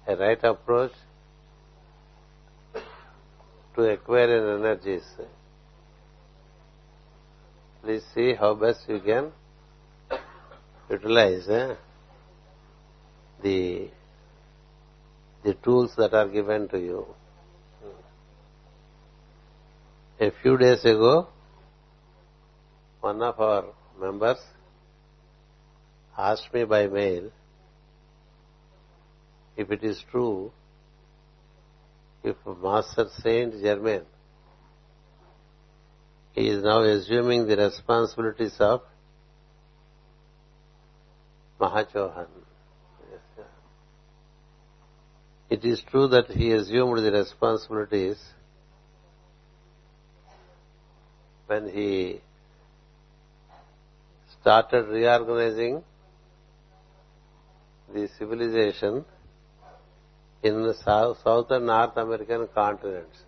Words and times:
a 0.08 0.16
right 0.16 0.44
approach 0.44 0.92
to 3.76 3.84
acquire 3.84 4.58
energies. 4.58 5.04
Please 7.84 8.04
see 8.14 8.34
how 8.34 8.54
best 8.54 8.82
you 8.88 9.00
can 9.00 9.32
utilize 10.90 11.48
eh, 11.50 11.76
the 13.44 13.90
the 15.44 15.54
tools 15.56 15.94
that 15.98 16.14
are 16.14 16.28
given 16.28 16.68
to 16.70 16.78
you. 16.78 17.06
A 20.20 20.32
few 20.42 20.58
days 20.58 20.86
ago, 20.86 21.28
one 23.00 23.22
of 23.24 23.40
our 23.40 23.66
members 24.00 24.38
asked 26.18 26.54
me 26.54 26.64
by 26.64 26.88
mail 26.88 27.32
if 29.58 29.72
it 29.72 29.84
is 29.84 30.04
true 30.12 30.52
if 32.24 32.36
Master 32.62 33.08
Saint 33.22 33.54
Germain 33.62 34.04
he 36.34 36.48
is 36.48 36.64
now 36.64 36.82
assuming 36.82 37.46
the 37.48 37.58
responsibilities 37.58 38.56
of 38.60 38.82
Mahachohan. 41.60 42.28
It 45.50 45.66
is 45.66 45.82
true 45.92 46.08
that 46.08 46.28
he 46.28 46.54
assumed 46.54 47.00
the 47.00 47.12
responsibilities 47.12 48.18
when 51.48 51.70
he 51.70 52.22
started 54.40 54.88
reorganizing 54.88 55.84
the 57.94 58.08
civilization 58.18 59.06
in 60.44 60.64
the 60.64 60.74
South, 60.74 61.18
and 61.52 61.66
North 61.66 61.96
American 61.98 62.48
continents. 62.54 63.20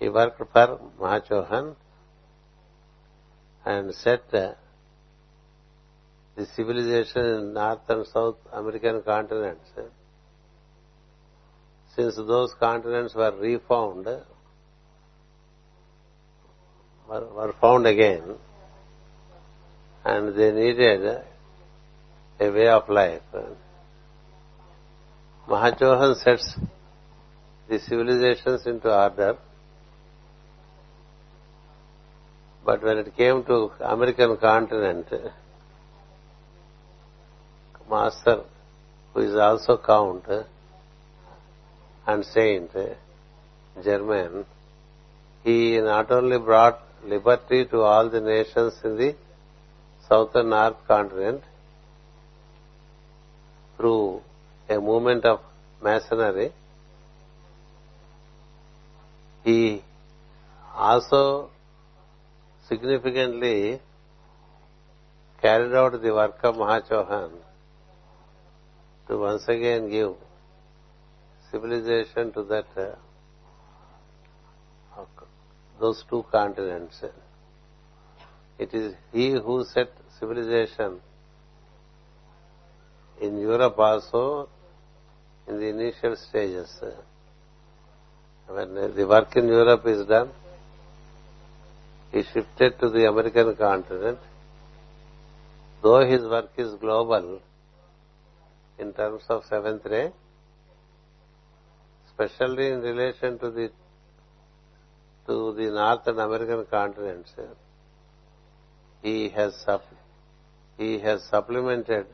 He 0.00 0.08
worked 0.08 0.38
for 0.38 0.46
Mahachohan 1.00 1.76
and 3.64 3.94
set 3.94 4.22
uh, 4.32 4.52
the 6.36 6.46
civilization 6.56 7.24
in 7.24 7.54
North 7.54 7.88
and 7.88 8.06
South 8.06 8.36
American 8.52 9.02
continents. 9.02 9.70
Since 11.94 12.16
those 12.16 12.52
continents 12.58 13.14
were 13.14 13.32
refound, 13.38 14.06
were, 14.06 14.24
were 17.08 17.54
found 17.60 17.86
again, 17.86 18.34
and 20.04 20.36
they 20.36 20.52
needed 20.52 21.24
a 22.44 22.50
way 22.50 22.68
of 22.68 22.88
life. 22.88 23.22
Mahachohan 25.48 26.16
sets 26.22 26.58
the 27.68 27.78
civilizations 27.78 28.66
into 28.66 28.92
order, 28.92 29.36
but 32.64 32.82
when 32.82 32.98
it 32.98 33.16
came 33.16 33.44
to 33.44 33.72
American 33.80 34.36
continent, 34.36 35.06
Master, 37.90 38.40
who 39.12 39.20
is 39.20 39.36
also 39.36 39.78
Count 39.78 40.24
and 42.06 42.24
Saint, 42.24 42.70
German, 43.84 44.46
he 45.42 45.78
not 45.80 46.10
only 46.10 46.38
brought 46.38 46.80
liberty 47.04 47.66
to 47.66 47.80
all 47.80 48.08
the 48.08 48.20
nations 48.20 48.74
in 48.82 48.96
the 48.96 49.14
southern 50.08 50.50
North 50.50 50.76
continent 50.86 51.42
through 53.76 54.22
a 54.68 54.80
movement 54.80 55.24
of 55.24 55.40
masonry, 55.82 56.52
he 59.44 59.82
also 60.74 61.50
significantly 62.68 63.80
carried 65.40 65.74
out 65.74 66.00
the 66.00 66.12
work 66.12 66.38
of 66.42 66.54
Mahachohan 66.54 67.30
to 69.06 69.18
once 69.18 69.46
again 69.48 69.90
give 69.90 70.14
civilization 71.50 72.32
to 72.32 72.42
that 72.44 72.66
uh, 72.76 72.94
those 75.78 76.02
two 76.08 76.24
continents. 76.30 77.02
It 78.58 78.72
is 78.72 78.94
he 79.12 79.32
who 79.32 79.64
set 79.64 79.90
civilization 80.18 81.00
in 83.24 83.40
Europe 83.40 83.78
also 83.78 84.48
in 85.48 85.58
the 85.60 85.68
initial 85.68 86.16
stages. 86.16 86.70
When 88.46 88.74
the 88.74 89.06
work 89.06 89.34
in 89.36 89.48
Europe 89.48 89.86
is 89.86 90.06
done, 90.06 90.30
he 92.12 92.22
shifted 92.32 92.78
to 92.80 92.90
the 92.90 93.08
American 93.08 93.56
continent. 93.56 94.18
Though 95.82 96.06
his 96.06 96.22
work 96.22 96.50
is 96.56 96.74
global 96.74 97.40
in 98.78 98.92
terms 98.92 99.22
of 99.28 99.44
seventh 99.48 99.84
ray, 99.86 100.10
especially 102.08 102.68
in 102.68 102.80
relation 102.80 103.38
to 103.38 103.50
the 103.50 103.70
to 105.26 105.54
the 105.54 105.70
Northern 105.70 106.18
American 106.18 106.66
continent, 106.66 107.26
he 109.02 109.30
has 109.30 109.66
he 110.76 110.98
has 110.98 111.22
supplemented 111.30 112.06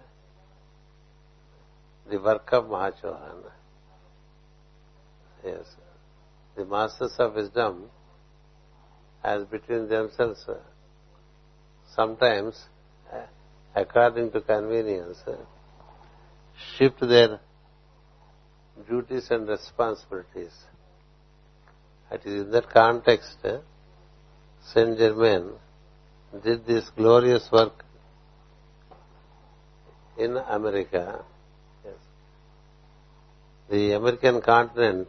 the 2.11 2.19
work 2.19 2.49
of 2.53 2.65
Mahachohan. 2.65 3.43
Yes, 5.45 5.65
the 6.57 6.65
masters 6.65 7.15
of 7.19 7.35
wisdom, 7.35 7.85
as 9.25 9.45
between 9.45 9.89
themselves, 9.89 10.45
sometimes, 11.95 12.67
uh, 13.13 13.23
according 13.75 14.31
to 14.33 14.41
convenience, 14.41 15.19
uh, 15.27 15.37
shift 16.77 17.01
their 17.01 17.41
duties 18.89 19.29
and 19.31 19.49
responsibilities. 19.49 20.53
It 22.11 22.23
is 22.25 22.43
in 22.43 22.51
that 22.51 22.69
context 22.71 23.37
uh, 23.45 23.59
Saint 24.75 24.99
Germain 24.99 25.53
did 26.45 26.67
this 26.67 26.91
glorious 26.97 27.49
work 27.51 27.85
in 30.19 30.37
America. 30.37 31.25
Yes. 33.71 33.79
The 33.79 33.93
American 33.93 34.41
continent 34.41 35.09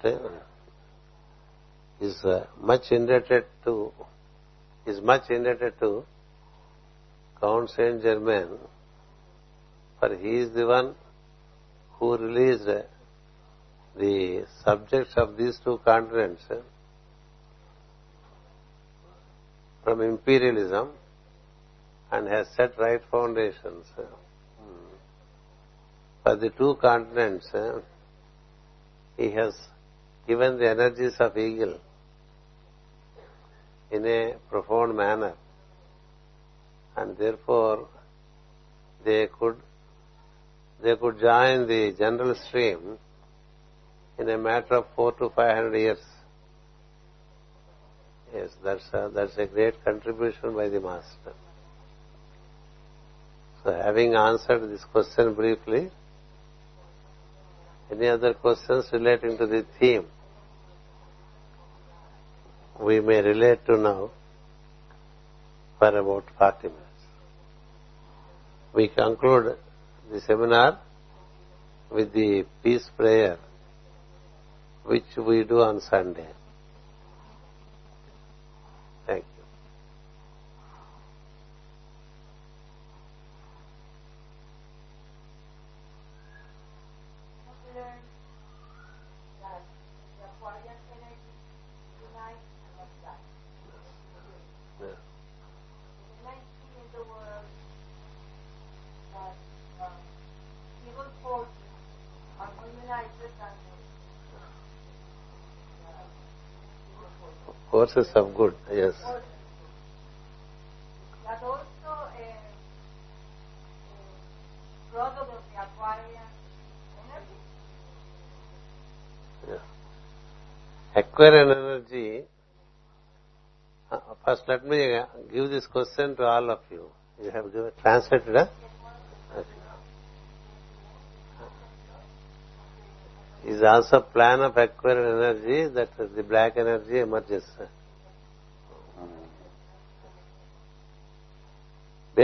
is 2.00 2.24
uh, 2.24 2.46
much 2.60 2.92
indebted 2.92 3.46
to 3.66 3.92
is 4.86 5.02
much 5.02 5.30
indebted 5.30 5.80
to 5.80 6.06
Count 7.40 7.70
Saint 7.72 8.02
Germain, 8.02 8.50
for 10.00 10.16
he 10.16 10.38
is 10.38 10.54
the 10.54 10.66
one 10.66 10.96
who 11.94 12.18
released 12.18 12.68
uh, 12.68 12.82
the 13.98 14.46
subjects 14.64 15.14
of 15.18 15.38
these 15.38 15.60
two 15.64 15.80
continents 15.84 16.44
uh, 16.50 16.58
from 19.84 20.02
imperialism 20.02 20.90
and 22.12 22.28
has 22.28 22.48
set 22.56 22.78
right 22.78 23.02
foundations. 23.10 23.86
Uh, 23.98 24.02
hmm. 24.02 24.96
For 26.24 26.36
the 26.36 26.50
two 26.50 26.76
continents, 26.82 27.48
he 29.22 29.30
has 29.32 29.56
given 30.28 30.58
the 30.58 30.68
energies 30.76 31.16
of 31.20 31.38
eagle 31.38 31.76
in 33.92 34.06
a 34.06 34.20
profound 34.50 34.96
manner 34.96 35.34
and 36.98 37.18
therefore 37.18 37.88
they 39.06 39.28
could 39.38 39.58
they 40.84 40.96
could 40.96 41.20
join 41.20 41.68
the 41.68 41.94
general 41.98 42.34
stream 42.48 42.98
in 44.18 44.30
a 44.30 44.38
matter 44.38 44.76
of 44.76 44.86
four 44.96 45.12
to 45.14 45.30
five 45.30 45.56
hundred 45.56 45.78
years. 45.78 46.04
Yes, 48.34 48.50
that's 48.64 48.88
a, 48.94 49.12
that's 49.14 49.38
a 49.38 49.46
great 49.46 49.76
contribution 49.84 50.56
by 50.56 50.70
the 50.70 50.80
master. 50.80 51.34
So 53.64 53.72
having 53.72 54.16
answered 54.16 54.70
this 54.72 54.84
question 54.86 55.34
briefly, 55.36 55.92
any 57.92 58.08
other 58.08 58.34
questions 58.34 58.86
relating 58.94 59.38
to 59.38 59.46
the 59.46 59.66
theme 59.80 60.06
we 62.80 63.00
may 63.00 63.22
relate 63.22 63.66
to 63.66 63.78
now 63.78 64.10
for 65.78 65.98
about 65.98 66.24
40 66.38 66.68
minutes. 66.68 67.02
We 68.74 68.88
conclude 68.88 69.58
the 70.12 70.22
seminar 70.22 70.80
with 71.92 72.14
the 72.14 72.46
peace 72.64 72.90
prayer 72.96 73.38
which 74.86 75.16
we 75.18 75.44
do 75.44 75.62
on 75.62 75.82
Sunday. 75.82 76.30
Thank 79.06 79.26
you. 79.38 79.42
Forces 107.94 108.12
of 108.16 108.34
good, 108.36 108.54
yes. 108.72 108.94
That 111.26 111.44
also 111.44 111.62
uh, 111.88 112.08
product 114.94 115.20
of 115.20 115.28
the 115.28 115.34
Aquarian 115.62 116.30
energy. 119.44 119.60
Aquarian 120.96 121.50
energy. 121.52 122.24
Uh, 123.92 124.00
first, 124.26 124.44
let 124.48 124.66
me 124.66 125.02
give 125.34 125.50
this 125.50 125.68
question 125.68 126.16
to 126.16 126.24
all 126.24 126.50
of 126.50 126.60
you. 126.70 126.86
You 127.22 127.32
have 127.32 127.52
given, 127.52 127.72
translated, 127.82 128.36
huh? 128.36 128.48
Okay. 129.36 129.48
Is 133.54 133.62
also 133.64 134.00
plan 134.00 134.40
of 134.42 134.56
Aquarian 134.56 135.18
energy 135.18 135.68
that 135.74 135.90
the 136.16 136.24
black 136.24 136.56
energy 136.56 137.00
emerges. 137.00 137.44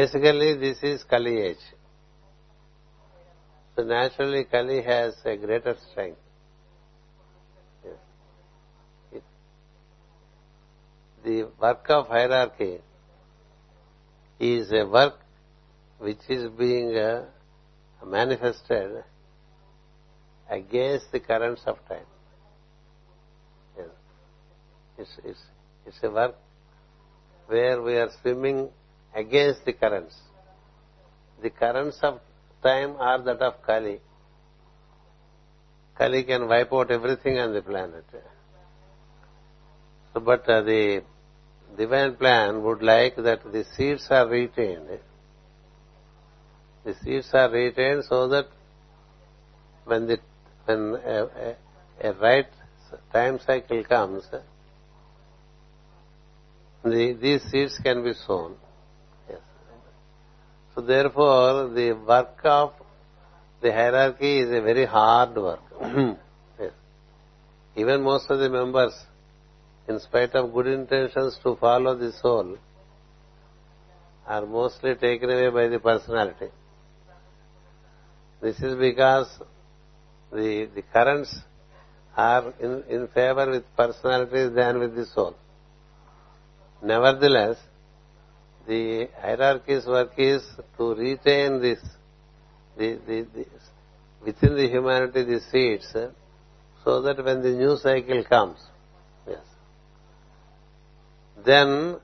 Basically, 0.08 0.54
this 0.56 0.78
is 0.84 1.04
Kali 1.04 1.38
age. 1.38 1.66
So 3.76 3.84
naturally, 3.84 4.46
Kali 4.46 4.82
has 4.82 5.16
a 5.26 5.36
greater 5.36 5.76
strength. 5.92 6.20
Yes. 9.12 9.22
The 11.26 11.50
work 11.62 11.86
of 11.90 12.08
hierarchy 12.08 12.78
is 14.40 14.72
a 14.72 14.86
work 14.86 15.16
which 15.98 16.24
is 16.30 16.50
being 16.52 16.96
uh, 16.96 17.26
manifested 18.06 19.04
against 20.50 21.12
the 21.12 21.20
currents 21.20 21.64
of 21.66 21.80
time. 21.90 22.08
Yes. 23.78 23.88
It's, 25.00 25.18
it's, 25.26 25.40
it's 25.86 25.98
a 26.02 26.10
work 26.10 26.36
where 27.48 27.82
we 27.82 27.98
are 27.98 28.10
swimming 28.22 28.70
against 29.16 29.66
the 29.66 29.74
currents. 29.74 30.16
The 31.42 31.50
currents 31.50 32.00
of 32.02 32.20
time 32.64 32.96
are 33.00 33.22
that 33.22 33.42
of 33.42 33.62
Kali. 33.66 34.00
Kali 35.98 36.24
can 36.24 36.48
wipe 36.48 36.72
out 36.74 36.92
everything 36.92 37.40
on 37.40 37.54
the 37.54 37.62
planet. 37.62 38.06
So, 40.14 40.20
but 40.20 40.48
uh, 40.50 40.62
the 40.62 41.04
divine 41.78 42.16
plan 42.16 42.64
would 42.64 42.82
like 42.82 43.16
that 43.18 43.44
the 43.52 43.66
seeds 43.76 44.08
are 44.10 44.28
retained. 44.28 45.00
The 46.86 46.96
seeds 47.04 47.30
are 47.34 47.50
retained 47.50 48.06
so 48.06 48.28
that 48.30 48.48
when 49.86 50.08
the 50.08 50.20
when 50.66 50.96
a, 51.06 51.24
a, 51.24 51.56
a 52.10 52.14
right 52.14 52.48
time 53.12 53.40
cycle 53.46 53.84
comes, 53.84 54.24
the, 56.84 57.18
these 57.22 57.42
seeds 57.44 57.80
can 57.84 58.04
be 58.04 58.14
sown. 58.14 58.56
So 60.78 60.84
therefore, 60.84 61.70
the 61.70 61.94
work 61.94 62.40
of 62.44 62.72
the 63.64 63.72
hierarchy 63.72 64.42
is 64.42 64.50
a 64.50 64.62
very 64.62 64.86
hard 64.86 65.36
work. 65.36 65.60
Hmm. 65.82 66.12
yes. 66.60 66.72
Even 67.76 68.04
most 68.04 68.30
of 68.30 68.38
the 68.38 68.48
members, 68.48 68.94
in 69.90 70.00
spite 70.00 70.36
of 70.36 70.54
good 70.54 70.68
intentions 70.68 71.36
to 71.42 71.56
follow 71.56 71.96
the 71.98 72.12
soul, 72.22 72.58
are 74.28 74.46
mostly 74.46 74.94
taken 74.94 75.32
away 75.32 75.50
by 75.50 75.68
the 75.68 75.80
personality. 75.80 76.50
This 78.40 78.60
is 78.60 78.76
because 78.76 79.30
the, 80.32 80.70
the 80.76 80.84
currents 80.94 81.40
are 82.16 82.54
in, 82.60 82.84
in 82.88 83.08
favor 83.16 83.50
with 83.50 83.64
personalities 83.76 84.54
than 84.54 84.78
with 84.78 84.96
the 84.96 85.08
soul. 85.08 85.36
Nevertheless, 86.84 87.58
the 88.68 89.08
hierarchy's 89.22 89.86
work 89.86 90.12
is 90.18 90.44
to 90.78 90.94
retain 90.94 91.62
this, 91.62 91.80
the, 92.78 93.00
the, 93.08 93.26
the, 93.34 93.46
within 94.26 94.56
the 94.56 94.68
humanity, 94.68 95.24
the 95.24 95.40
seeds, 95.52 95.88
eh, 95.96 96.08
so 96.84 97.02
that 97.02 97.24
when 97.24 97.42
the 97.42 97.52
new 97.52 97.78
cycle 97.78 98.24
comes, 98.26 98.60
yes, 99.28 99.40
then 101.46 101.98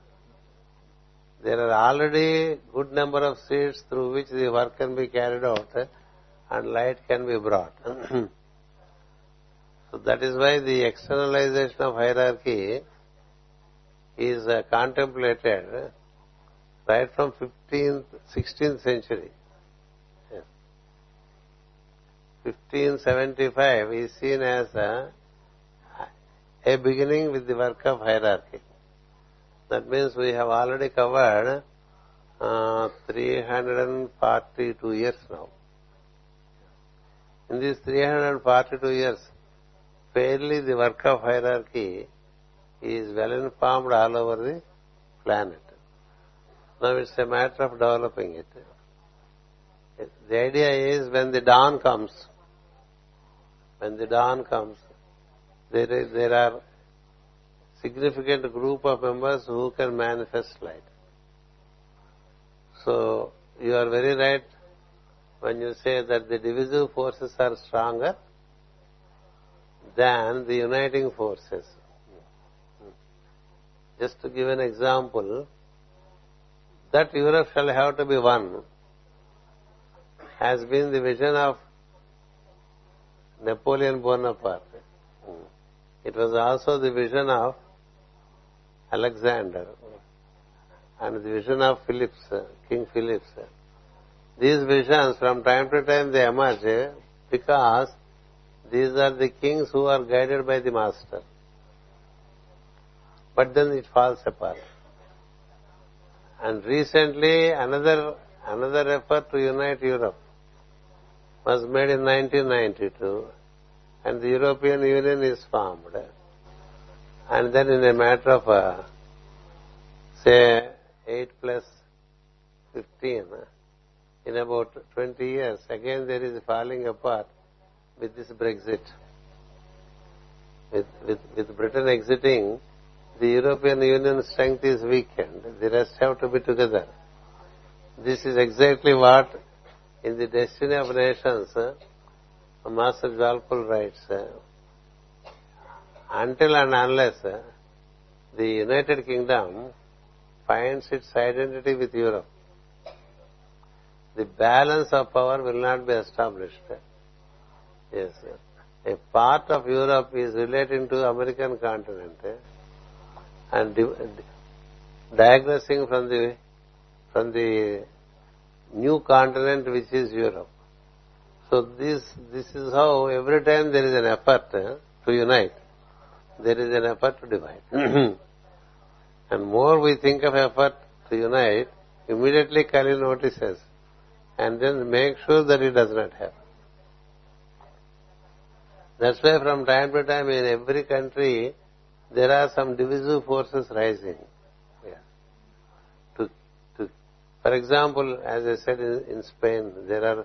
there 1.42 1.60
are 1.60 1.92
already 1.92 2.58
good 2.72 2.92
number 2.92 3.18
of 3.18 3.36
seeds 3.46 3.82
through 3.90 4.14
which 4.14 4.28
the 4.28 4.50
work 4.50 4.78
can 4.78 4.96
be 4.96 5.06
carried 5.08 5.44
out 5.44 5.68
eh, 5.76 5.84
and 6.50 6.72
light 6.72 6.96
can 7.06 7.26
be 7.26 7.38
brought. 7.38 7.74
so 7.84 8.30
that 10.06 10.22
is 10.22 10.34
why 10.36 10.60
the 10.60 10.82
externalization 10.84 11.80
of 11.80 11.94
hierarchy 11.94 12.80
is 14.16 14.46
uh, 14.46 14.62
contemplated 14.70 15.92
right 16.86 17.10
from 17.14 17.32
15th, 17.32 18.04
16th 18.34 18.82
century. 18.82 19.30
1575 22.44 23.92
is 23.94 24.12
seen 24.20 24.42
as 24.42 24.66
a, 24.74 25.10
beginning 26.64 27.32
with 27.32 27.46
the 27.46 27.56
work 27.56 27.80
of 27.86 28.00
hierarchy. 28.00 28.60
That 29.70 29.88
means 29.88 30.14
we 30.14 30.28
have 30.28 30.48
already 30.48 30.90
covered 30.90 31.62
uh, 32.40 32.88
342 33.10 34.92
years 34.92 35.14
now. 35.30 35.48
In 37.48 37.60
these 37.60 37.78
342 37.78 38.90
years, 38.90 39.18
fairly 40.12 40.60
the 40.60 40.76
work 40.76 41.00
of 41.06 41.22
hierarchy 41.22 42.06
is 42.82 43.14
well 43.14 43.32
informed 43.32 43.92
all 43.92 44.16
over 44.16 44.36
the 44.42 44.62
planet. 45.24 45.63
Now 46.84 46.96
it's 46.96 47.16
a 47.16 47.24
matter 47.24 47.62
of 47.62 47.72
developing 47.72 48.34
it. 48.34 48.46
The 50.28 50.38
idea 50.38 50.70
is 50.70 51.10
when 51.10 51.32
the 51.32 51.40
dawn 51.40 51.78
comes, 51.78 52.10
when 53.78 53.96
the 53.96 54.06
dawn 54.06 54.44
comes, 54.44 54.76
there, 55.72 55.90
is, 55.90 56.12
there 56.12 56.34
are 56.34 56.60
significant 57.80 58.52
group 58.52 58.84
of 58.84 59.00
members 59.00 59.46
who 59.46 59.70
can 59.70 59.96
manifest 59.96 60.60
light. 60.60 60.82
So 62.84 63.32
you 63.58 63.74
are 63.74 63.88
very 63.88 64.14
right 64.14 64.44
when 65.40 65.62
you 65.62 65.72
say 65.82 66.04
that 66.04 66.28
the 66.28 66.38
divisive 66.38 66.92
forces 66.92 67.32
are 67.38 67.56
stronger 67.66 68.14
than 69.96 70.46
the 70.46 70.56
uniting 70.56 71.10
forces. 71.12 71.64
Just 73.98 74.20
to 74.20 74.28
give 74.28 74.48
an 74.48 74.60
example, 74.60 75.48
that 76.94 77.12
Europe 77.12 77.48
shall 77.52 77.68
have 77.76 77.96
to 77.96 78.04
be 78.04 78.16
one 78.16 78.62
has 80.38 80.64
been 80.72 80.92
the 80.92 81.00
vision 81.00 81.34
of 81.34 81.56
Napoleon 83.42 84.00
Bonaparte. 84.00 84.82
It 86.04 86.14
was 86.14 86.34
also 86.34 86.78
the 86.78 86.92
vision 86.92 87.28
of 87.28 87.56
Alexander 88.92 89.66
and 91.00 91.16
the 91.16 91.30
vision 91.36 91.62
of 91.62 91.78
Philips, 91.84 92.28
King 92.68 92.86
Philips. 92.94 93.26
These 94.38 94.62
visions 94.64 95.16
from 95.18 95.42
time 95.42 95.70
to 95.70 95.82
time 95.82 96.12
they 96.12 96.24
emerge 96.24 96.92
because 97.28 97.88
these 98.70 98.92
are 99.06 99.10
the 99.10 99.30
kings 99.30 99.68
who 99.72 99.86
are 99.86 100.04
guided 100.04 100.46
by 100.46 100.60
the 100.60 100.70
master. 100.70 101.22
But 103.34 103.52
then 103.52 103.72
it 103.72 103.86
falls 103.92 104.20
apart. 104.24 104.58
And 106.44 106.62
recently 106.66 107.52
another 107.52 108.16
another 108.46 108.84
effort 108.96 109.30
to 109.30 109.38
unite 109.40 109.82
Europe 109.82 110.18
was 111.46 111.62
made 111.76 111.88
in 111.88 112.04
1992 112.04 113.24
and 114.04 114.20
the 114.20 114.28
European 114.28 114.82
Union 114.82 115.22
is 115.22 115.42
formed. 115.50 115.96
And 117.30 117.54
then 117.54 117.70
in 117.70 117.82
a 117.84 117.94
matter 117.94 118.32
of, 118.32 118.46
uh, 118.46 118.82
say, 120.22 120.68
8 121.06 121.30
plus 121.40 121.64
15, 122.74 123.24
in 124.26 124.36
about 124.36 124.76
20 124.92 125.24
years, 125.24 125.60
again 125.70 126.06
there 126.06 126.22
is 126.22 126.42
falling 126.46 126.86
apart 126.86 127.26
with 127.98 128.14
this 128.16 128.28
Brexit. 128.28 128.84
With, 130.70 130.86
with, 131.06 131.18
with 131.36 131.56
Britain 131.56 131.88
exiting, 131.88 132.60
the 133.20 133.28
European 133.28 133.80
Union 133.82 134.22
strength 134.22 134.64
is 134.64 134.82
weakened. 134.82 135.42
The 135.60 135.70
rest 135.70 135.92
have 136.00 136.18
to 136.20 136.28
be 136.28 136.40
together. 136.40 136.86
This 137.98 138.24
is 138.24 138.36
exactly 138.36 138.94
what 138.94 139.30
in 140.02 140.18
the 140.18 140.26
destiny 140.26 140.74
of 140.74 140.94
nations, 140.94 141.48
Master 142.68 143.08
Djwhal 143.08 143.42
Khul 143.48 143.68
writes, 143.68 144.00
until 146.10 146.56
and 146.56 146.74
unless 146.74 147.14
the 148.36 148.46
United 148.46 149.06
Kingdom 149.06 149.72
finds 150.46 150.88
its 150.90 151.08
identity 151.14 151.74
with 151.74 151.94
Europe, 151.94 152.26
the 154.16 154.24
balance 154.24 154.88
of 154.92 155.12
power 155.12 155.42
will 155.42 155.60
not 155.60 155.86
be 155.86 155.92
established. 155.92 156.60
Yes. 157.92 158.10
A 158.86 158.96
part 159.12 159.48
of 159.50 159.66
Europe 159.66 160.10
is 160.14 160.34
relating 160.34 160.88
to 160.88 161.08
American 161.08 161.56
continent 161.58 162.18
eh? 162.24 162.32
And 163.54 163.76
diagnosing 165.16 165.86
from 165.86 166.08
the 166.08 166.36
from 167.12 167.32
the 167.32 167.84
new 168.74 169.00
continent 169.00 169.70
which 169.74 169.92
is 169.92 170.12
Europe. 170.12 170.48
So 171.50 171.62
this 171.62 172.02
this 172.32 172.46
is 172.54 172.72
how 172.72 173.06
every 173.06 173.44
time 173.44 173.72
there 173.72 173.86
is 173.86 173.94
an 173.94 174.06
effort 174.06 174.50
to 174.50 175.12
unite, 175.12 175.52
there 176.42 176.58
is 176.58 176.74
an 176.74 176.84
effort 176.84 177.20
to 177.20 177.26
divide. 177.28 177.62
and 179.30 179.46
more 179.46 179.78
we 179.78 179.96
think 179.96 180.24
of 180.24 180.34
effort 180.34 180.74
to 181.10 181.16
unite, 181.16 181.68
immediately 182.08 182.64
Kali 182.64 182.98
notices 182.98 183.58
and 184.36 184.60
then 184.60 184.90
make 184.90 185.16
sure 185.26 185.44
that 185.44 185.62
it 185.62 185.72
does 185.72 185.92
not 185.92 186.12
happen. 186.12 186.42
That's 188.98 189.22
why 189.22 189.38
from 189.38 189.64
time 189.64 189.92
to 189.92 190.02
time 190.02 190.28
in 190.28 190.44
every 190.44 190.82
country 190.84 191.54
there 192.14 192.30
are 192.30 192.50
some 192.54 192.76
divisive 192.76 193.24
forces 193.24 193.66
rising. 193.70 194.18
For 197.44 197.52
example, 197.52 198.22
as 198.24 198.46
I 198.46 198.56
said 198.64 198.80
in, 198.80 199.04
in 199.06 199.22
Spain, 199.22 199.70
there 199.86 200.02
are 200.02 200.24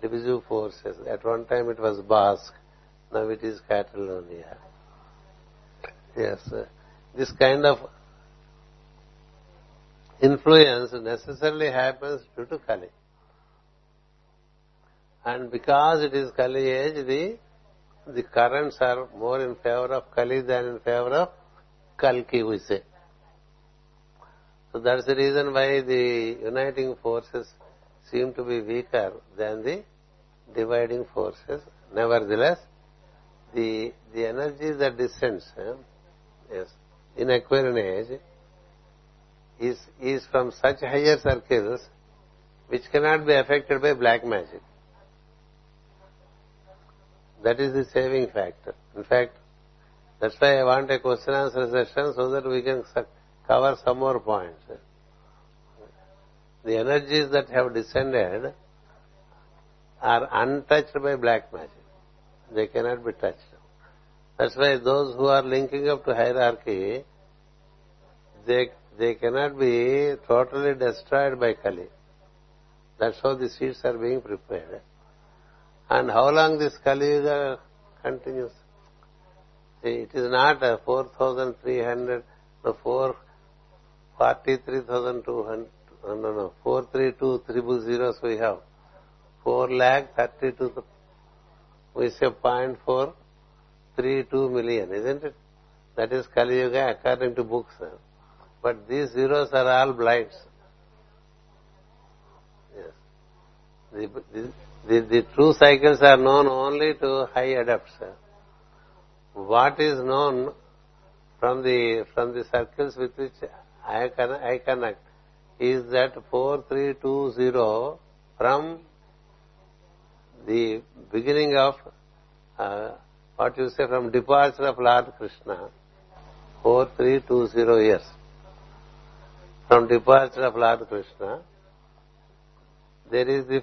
divisive 0.00 0.44
forces. 0.44 0.96
At 1.08 1.24
one 1.24 1.44
time 1.46 1.68
it 1.68 1.80
was 1.80 2.00
Basque, 2.02 2.54
now 3.12 3.28
it 3.28 3.42
is 3.42 3.60
Catalonia. 3.68 4.56
Yes, 6.16 6.38
this 7.16 7.32
kind 7.32 7.66
of 7.66 7.78
influence 10.22 10.92
necessarily 10.92 11.72
happens 11.72 12.22
due 12.36 12.46
to 12.46 12.58
Kali. 12.58 12.86
And 15.24 15.50
because 15.50 16.04
it 16.04 16.14
is 16.14 16.30
Kali 16.36 16.68
age, 16.68 17.04
the 17.04 17.36
the 18.14 18.22
currents 18.22 18.76
are 18.80 19.08
more 19.16 19.40
in 19.40 19.54
favor 19.56 19.94
of 19.94 20.10
Kali 20.14 20.40
than 20.42 20.66
in 20.66 20.78
favor 20.78 21.14
of 21.22 21.28
Kalki, 21.98 22.42
we 22.42 22.58
say. 22.58 22.82
So 24.72 24.78
that's 24.78 25.04
the 25.06 25.16
reason 25.16 25.52
why 25.52 25.80
the 25.80 26.38
uniting 26.42 26.96
forces 27.02 27.48
seem 28.10 28.32
to 28.34 28.44
be 28.44 28.60
weaker 28.60 29.12
than 29.36 29.62
the 29.62 29.82
dividing 30.54 31.06
forces. 31.12 31.60
Nevertheless, 31.94 32.58
the 33.54 33.92
the 34.14 34.26
energy 34.26 34.72
that 34.72 34.96
descends, 34.96 35.44
eh, 35.58 35.74
yes, 36.52 36.68
in 37.16 37.30
Aquarian 37.30 37.78
age, 37.78 38.20
is 39.58 39.78
is 40.00 40.24
from 40.30 40.52
such 40.52 40.80
higher 40.80 41.18
circles 41.18 41.80
which 42.68 42.82
cannot 42.92 43.26
be 43.26 43.34
affected 43.34 43.82
by 43.82 43.94
black 43.94 44.24
magic. 44.24 44.62
That 47.42 47.58
is 47.60 47.72
the 47.72 47.84
saving 47.92 48.28
factor. 48.28 48.74
In 48.96 49.04
fact, 49.04 49.36
that's 50.20 50.34
why 50.38 50.58
I 50.58 50.64
want 50.64 50.90
a 50.90 50.98
question 50.98 51.32
answer 51.32 51.70
session 51.70 52.12
so 52.14 52.30
that 52.30 52.46
we 52.46 52.62
can 52.62 52.84
cover 53.46 53.76
some 53.84 53.98
more 53.98 54.20
points. 54.20 54.62
The 56.64 56.76
energies 56.76 57.30
that 57.32 57.48
have 57.48 57.72
descended 57.72 58.52
are 60.02 60.28
untouched 60.30 60.94
by 61.02 61.16
black 61.16 61.52
magic. 61.52 61.70
They 62.54 62.66
cannot 62.66 63.04
be 63.04 63.12
touched. 63.12 63.38
That's 64.38 64.56
why 64.56 64.76
those 64.76 65.16
who 65.16 65.26
are 65.26 65.42
linking 65.42 65.88
up 65.88 66.04
to 66.04 66.14
hierarchy, 66.14 67.04
they 68.46 68.70
they 68.98 69.14
cannot 69.14 69.58
be 69.58 70.14
totally 70.26 70.74
destroyed 70.74 71.40
by 71.40 71.54
Kali. 71.54 71.88
That's 72.98 73.18
how 73.22 73.34
the 73.34 73.48
seeds 73.48 73.80
are 73.84 73.96
being 73.96 74.20
prepared. 74.20 74.82
And 75.90 76.08
how 76.08 76.30
long 76.30 76.58
this 76.58 76.78
Kali 76.84 77.14
Yuga 77.14 77.58
continues? 78.02 78.52
it 79.82 80.10
is 80.14 80.30
not 80.30 80.62
uh, 80.62 80.76
4,300, 80.84 82.22
no, 82.64 82.76
4, 82.82 83.16
43,200, 84.18 85.66
no, 86.04 86.14
no, 86.14 86.32
no, 86.32 86.52
432 86.62 87.42
triple 87.46 87.80
zeros 87.84 88.20
we 88.22 88.36
have. 88.36 88.58
4 89.42 89.70
lakh 89.70 90.14
32, 90.16 90.84
we 91.94 92.10
say 92.10 92.26
0.432 92.26 94.52
million, 94.52 94.92
isn't 94.92 95.24
it? 95.24 95.34
That 95.96 96.12
is 96.12 96.28
Kali 96.28 96.60
Yuga 96.60 96.90
according 96.90 97.34
to 97.34 97.42
books. 97.42 97.74
But 98.62 98.86
these 98.86 99.10
zeros 99.10 99.50
are 99.52 99.68
all 99.68 99.92
blinds. 99.94 100.36
Yes. 102.76 102.92
The, 103.92 104.08
the, 104.32 104.52
the, 104.88 105.00
the 105.00 105.26
true 105.34 105.52
cycles 105.52 106.00
are 106.00 106.16
known 106.16 106.46
only 106.46 106.94
to 106.94 107.28
high 107.34 107.54
adepts. 107.62 107.92
What 109.34 109.78
is 109.78 110.02
known 110.02 110.52
from 111.38 111.62
the 111.62 112.04
from 112.14 112.34
the 112.34 112.44
circles 112.50 112.96
with 112.96 113.16
which 113.16 113.32
I, 113.86 114.08
can, 114.08 114.30
I 114.32 114.58
connect 114.58 115.00
is 115.58 115.90
that 115.92 116.14
4320 116.30 117.98
from 118.38 118.80
the 120.46 120.82
beginning 121.12 121.56
of 121.56 121.74
uh, 122.58 122.92
what 123.36 123.56
you 123.56 123.68
say 123.70 123.86
from 123.86 124.10
departure 124.10 124.64
of 124.64 124.78
Lord 124.78 125.12
Krishna 125.18 125.68
4320 126.62 127.84
years 127.84 128.02
from 129.68 129.88
departure 129.88 130.42
of 130.42 130.56
Lord 130.56 130.88
Krishna 130.88 131.40
there 133.10 133.28
is 133.28 133.46
the 133.46 133.62